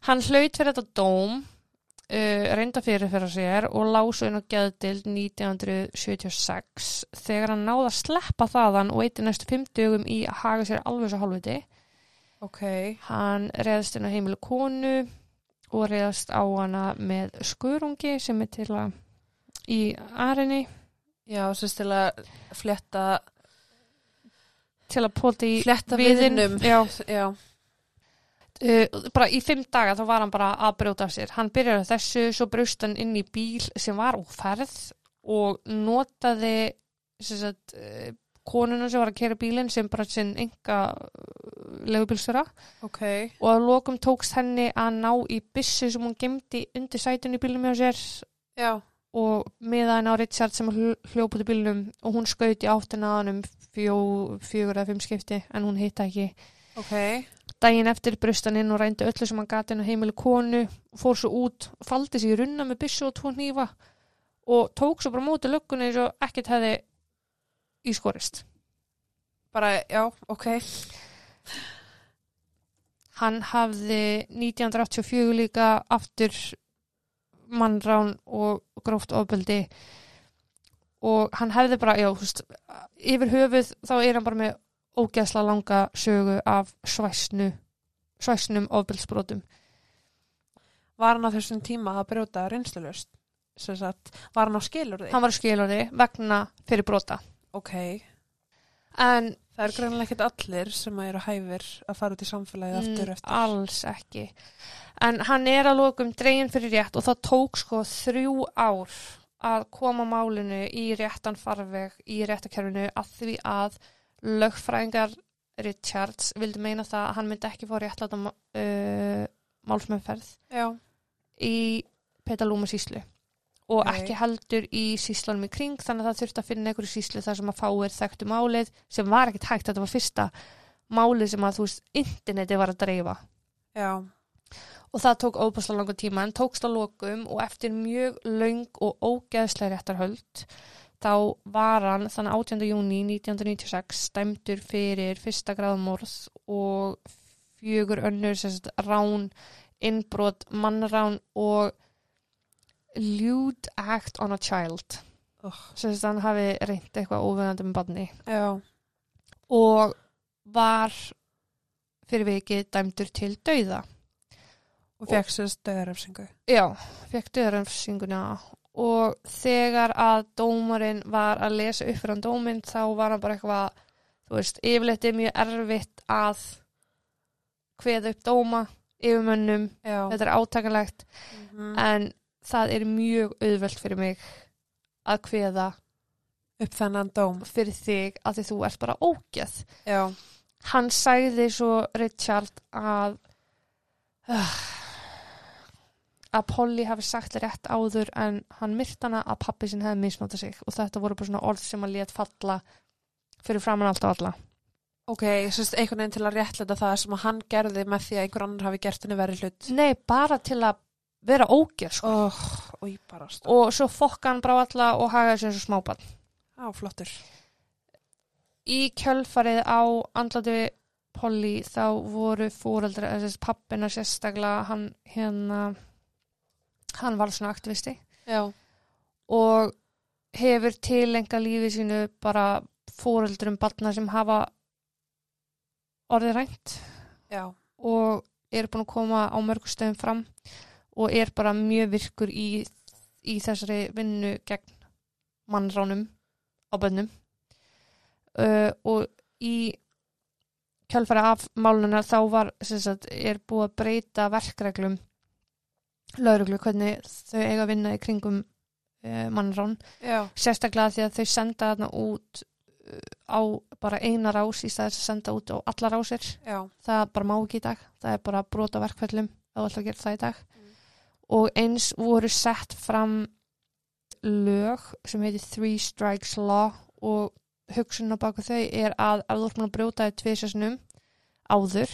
[0.07, 5.07] Hann hlaut fyrir þetta dóm, uh, reynda fyrir fyrir sér og lásu inn á geðdild
[5.09, 6.91] 1976
[7.23, 10.85] þegar hann náði að sleppa þaðan og eitti næstu fimm dögum í að haga sér
[10.85, 11.57] alveg svo hálfviti.
[12.45, 12.61] Ok,
[13.07, 14.99] Hann reyðast inn á heimilu konu
[15.73, 18.93] og reyðast á hana með skurungi sem er til að
[19.67, 19.81] í
[20.13, 20.67] arinni
[21.27, 22.21] já, sérst til að
[22.55, 23.19] fletta,
[24.91, 26.57] til að pota í fletta viðnum.
[26.63, 27.25] Já, Já,
[28.63, 31.33] uh, bara í fimm daga þá var hann bara að brjóta af sér.
[31.38, 34.77] Hann byrjaði þessu, svo braust hann inn í bíl sem var úr ferð
[35.27, 36.71] og notaði
[37.23, 38.09] sagt, uh,
[38.47, 40.79] konuna sem var að kera bílinn sem bara sinn enga
[41.88, 42.45] legubílsfjöra
[42.85, 43.01] ok,
[43.41, 47.41] og að lokum tókst henni að ná í byssu sem hún gemdi undir sætun í
[47.43, 47.99] bílum hjá sér.
[48.57, 48.71] Já,
[49.17, 53.11] og miða henni á Richard sem hljóp út í bílnum og hún skaut í áttina
[53.11, 53.41] að hann um
[53.78, 53.97] fjó,
[54.41, 56.32] fjögur eða fimm skipti en hún hitta ekki.
[56.82, 56.93] ok,
[57.61, 60.65] Daginn eftir brust hann inn og rændi öllu sem hann gati inn á heimili konu
[60.97, 63.69] fór svo út, faldi sig í runna með byssu og tvo hnífa
[64.47, 66.75] og tók svo bara móti löggunni eins og ekkert hefði
[67.88, 68.45] ískorist.
[69.53, 70.47] bara, já, ok,
[73.17, 76.34] Hann hafði 1984 líka aftur
[77.49, 79.63] mannrán og gróft ofbeldi
[81.08, 82.41] og hann hefði bara, já, veist,
[82.97, 84.58] yfir höfuð þá er hann bara með
[84.97, 87.51] ógeðsla langa sögu af svæsnu,
[88.20, 89.43] svæsnum ofbeldsbrotum.
[90.97, 93.10] var hann á þessum tíma að brjóta reynslulust,
[93.58, 95.12] sagt, var hann á skilurði?
[95.14, 97.20] Hann var skilurði vegna fyrir brota.
[97.53, 97.74] ok,
[98.97, 103.10] En það er greinlega ekkert allir sem eru hæfir að fara út í samfélagið aftur
[103.12, 103.36] mm, eftir.
[103.38, 104.24] alls ekki.
[105.05, 108.95] En hann er að lokum dregin fyrir rétt og það tók sko þrjú ár
[109.45, 113.77] að koma málinu í réttan farveg í réttakerfinu að því að
[114.25, 115.13] lögfræðingar
[115.61, 119.23] Richards vildi meina það að hann myndi ekki fá réttlæta uh,
[119.69, 120.67] málsmeðferð Já,
[121.41, 121.83] í
[122.27, 123.01] Petalúma síslu
[123.67, 123.89] og Ok.
[123.93, 127.39] ekki heldur í síslunum í kring þannig að það þurfti að finna einhverju síslu þar
[127.41, 130.27] sem að fáir þekktu málið sem var ekkert hægt, þetta var fyrsta
[130.88, 133.15] málið sem að þú veist, interneti var að dreifa.
[133.75, 133.89] Já,
[134.93, 138.97] og það tók óbúslega langa tíma en tókst á lokum og eftir mjög löng og
[139.03, 140.45] ógeðslega réttarhöld
[141.03, 141.13] þá
[141.45, 142.65] var hann þannig 18.
[142.71, 146.13] júni 1996 stæmdur fyrir fyrsta gráðmorð
[146.47, 146.97] og
[147.57, 149.29] fjögur önnur sagt, rán,
[149.81, 151.73] innbrot, mannrán og
[152.97, 155.01] lewd act on a child
[155.45, 155.61] Ugh.
[155.77, 158.57] sem hann hafi reynd eitthvað óviðandi með barni já,
[159.53, 159.93] og
[160.49, 160.95] var
[162.07, 163.83] fyrir vikið dæmdur til dauða
[164.98, 166.28] og fekk sér stöðarefsingu.
[166.50, 166.64] Já,
[167.12, 168.22] fekk döðaröfsinguna
[168.78, 173.38] og þegar að dómarinn var að lesa upp fyrir hann dóminn þá var hann bara
[173.38, 173.82] eitthvað,
[174.28, 176.43] þú veist, yfirleitt er mjög erfitt að
[177.82, 178.62] kveða upp dóma
[178.98, 181.04] yfirmönnum, Já, þetta er átakalegt
[181.54, 181.74] mm.
[181.82, 182.08] en
[182.48, 184.24] það er mjög auðvelt fyrir mig
[185.08, 185.68] að kveða
[186.58, 187.43] upp þennan dóm.
[187.45, 189.60] fyrir þig að því þú ert bara ógeð.
[189.86, 190.02] Já,
[190.72, 193.20] Hann sagði svo Richard að
[194.28, 194.56] uh,
[196.38, 200.43] að Polly hafi sagt rétt áður en hann myrt hana að pappi sinn hefði misnótað
[200.43, 202.59] sig og þetta voru bara svona orð sem hann lét falla
[203.45, 204.33] fyrir framann allt og alla.
[205.07, 205.23] ok,
[205.55, 208.67] sérst einhvern veginn til að réttlega það sem hann gerði með því að einhver annar
[208.67, 209.69] hafi gert henni verið hlut.
[209.77, 210.81] Nei, bara til að
[211.27, 212.13] vera ógeð sko.
[212.27, 212.41] Oh,
[212.81, 213.15] og ég
[213.47, 216.03] og svo fokka hann bara alla og hagaði sér svo smábann.
[216.59, 217.11] Á, flottur.
[218.67, 219.81] Í kjölfarið á
[220.19, 220.57] andlati
[221.17, 225.61] Polly þá voru fóreldra, þessi pappina sérstaklega, hann hérna,
[227.02, 227.95] hann var svona aktivisti.
[228.28, 228.48] Já,
[229.28, 229.74] og
[230.38, 232.62] hefur tilenga lífi sínu bara
[232.98, 234.45] fóreldrum batna sem hafa
[236.14, 236.78] orðið rænt.
[237.32, 237.43] Já,
[237.78, 240.24] og er búin að koma á mörgu stöðum fram
[240.98, 242.64] og er bara mjög virkur í,
[243.28, 244.78] í þessari vinnu gegn
[245.52, 246.06] mannránum
[246.72, 247.10] á bönnum
[248.39, 249.08] uh, og
[249.43, 249.76] í
[250.88, 254.98] kjálfæri af máluna þá var sagt, er búið að breyta verkreglum
[256.18, 259.78] lauruglu hvernig þau eiga að vinna í kringum uh, mannrán.
[260.01, 263.41] Já, sérstaklega því að þau senda þarna út uh, á
[263.84, 266.30] bara eina rás í staðis að senda út á alla rásir.
[266.47, 267.88] Já, það bara má ekki í dag.
[268.01, 270.45] Það er bara brot á verkfællum að þú ætla að gera það í dag.
[270.47, 270.70] Mm.
[271.38, 273.18] og eins voru sett fram
[274.24, 277.34] lög sem heitir Three Strikes Law og
[277.76, 280.78] hugsunna baka þau er að ef þú ert búin að brjóta þið tvisasnum
[281.51, 281.93] áður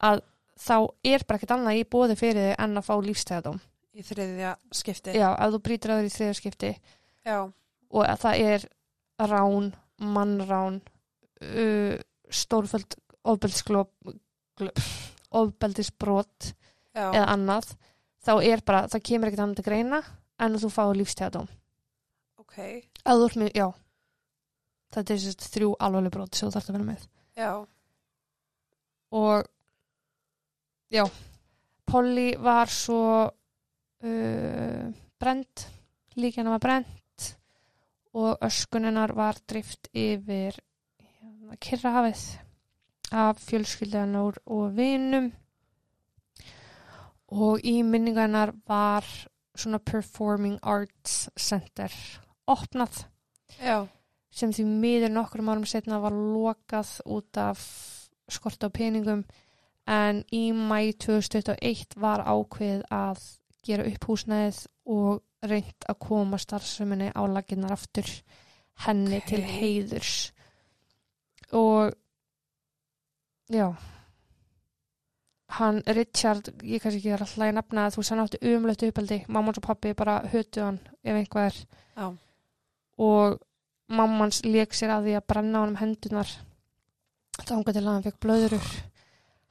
[0.00, 0.22] að
[0.60, 0.76] þá
[1.12, 5.14] er bara ekkert annað í bóði fyrir þig en að fá lífstæðadóm í þriðja skipti.
[5.16, 6.72] já, ef þú brýtur að þér í þriðarskipti
[7.26, 7.38] Já,
[7.90, 8.66] og að það er
[9.30, 10.80] rán, mannrán
[11.44, 11.96] uh,
[12.30, 12.96] stórföld
[15.30, 16.52] ofbeldisbrot
[16.94, 17.74] eða annað
[18.20, 20.02] þá er bara, það kemur ekkert annað til greina
[20.40, 21.48] en að þú fáið lífstíðadóm
[22.40, 22.58] ok,
[23.04, 23.68] eða þú ert með, já.
[24.90, 27.02] Þetta er þrjú alvarleg brot sem þú þarfst að vera með.
[27.38, 27.50] Já,
[29.14, 29.50] og
[30.90, 31.04] já.
[31.86, 34.84] Polly var svo uh,
[35.20, 35.66] brend
[36.16, 37.34] líka hennar var brend
[38.14, 40.56] og öskunennar var drift yfir
[40.98, 42.24] hérna, Kyrrahafið
[43.12, 45.30] af fjölskyldanar og vinum.
[47.30, 49.06] Og í minningarnar var
[49.54, 51.94] svona Performing Arts Center
[52.50, 53.04] opnað.
[53.62, 53.86] Já,
[54.30, 57.62] sem því miður nokkrum árum setna var lokað út af
[58.30, 59.24] skort á peningum
[59.90, 63.22] en í mæ 2021 var ákveð að
[63.66, 64.60] gera upp húsnæðið
[64.94, 68.08] og reynt að koma starfseminni á laginnar aftur
[68.86, 69.26] henni Ok.
[69.28, 70.32] til heiðurs.
[71.52, 71.92] Og
[73.50, 73.74] já.
[75.50, 79.24] Hann Richard, ég kannski ekki er alltaf að nefna að þú hann átti umlötu uppaldi
[79.28, 81.56] mamma og pappi bara hötu hann ef einhvað er.
[81.96, 82.16] Já.
[83.00, 83.40] og
[83.88, 86.30] mammans leik sér að því að brenna hann um hendunar
[87.40, 88.68] þangað til að hann fekk blöðurur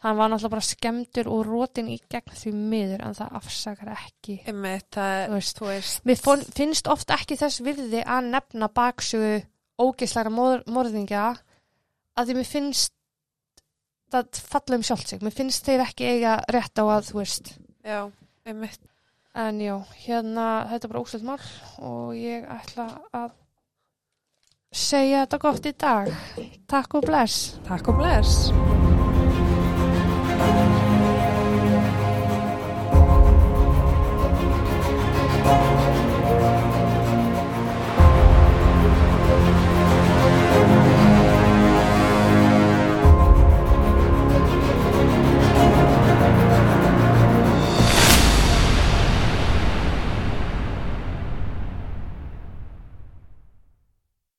[0.04, 4.38] hann var náttúrulega bara skemmtur og rótin í gegn því miður en það afsakar ekki
[4.48, 8.72] Einmitt, það, þú veist þú veist, Mér fón, finnst oft ekki þess virði að nefna
[8.80, 9.42] baksögu
[9.80, 11.26] ógeislega mor, morðingja
[12.20, 12.96] að því mér finnst
[14.10, 15.24] það falla um sjálft sig.
[15.26, 17.54] Mér finnst þeir ekki eiga rétt á að, þú veist.
[17.86, 18.02] já,
[18.46, 18.82] einmitt.
[19.40, 21.44] En já, hérna, þetta er bara óslut mál
[21.86, 23.30] og ég ætla að
[24.74, 26.12] segja þetta gott í dag.
[26.68, 27.56] Takk og bless.
[27.70, 28.50] Takk og bless.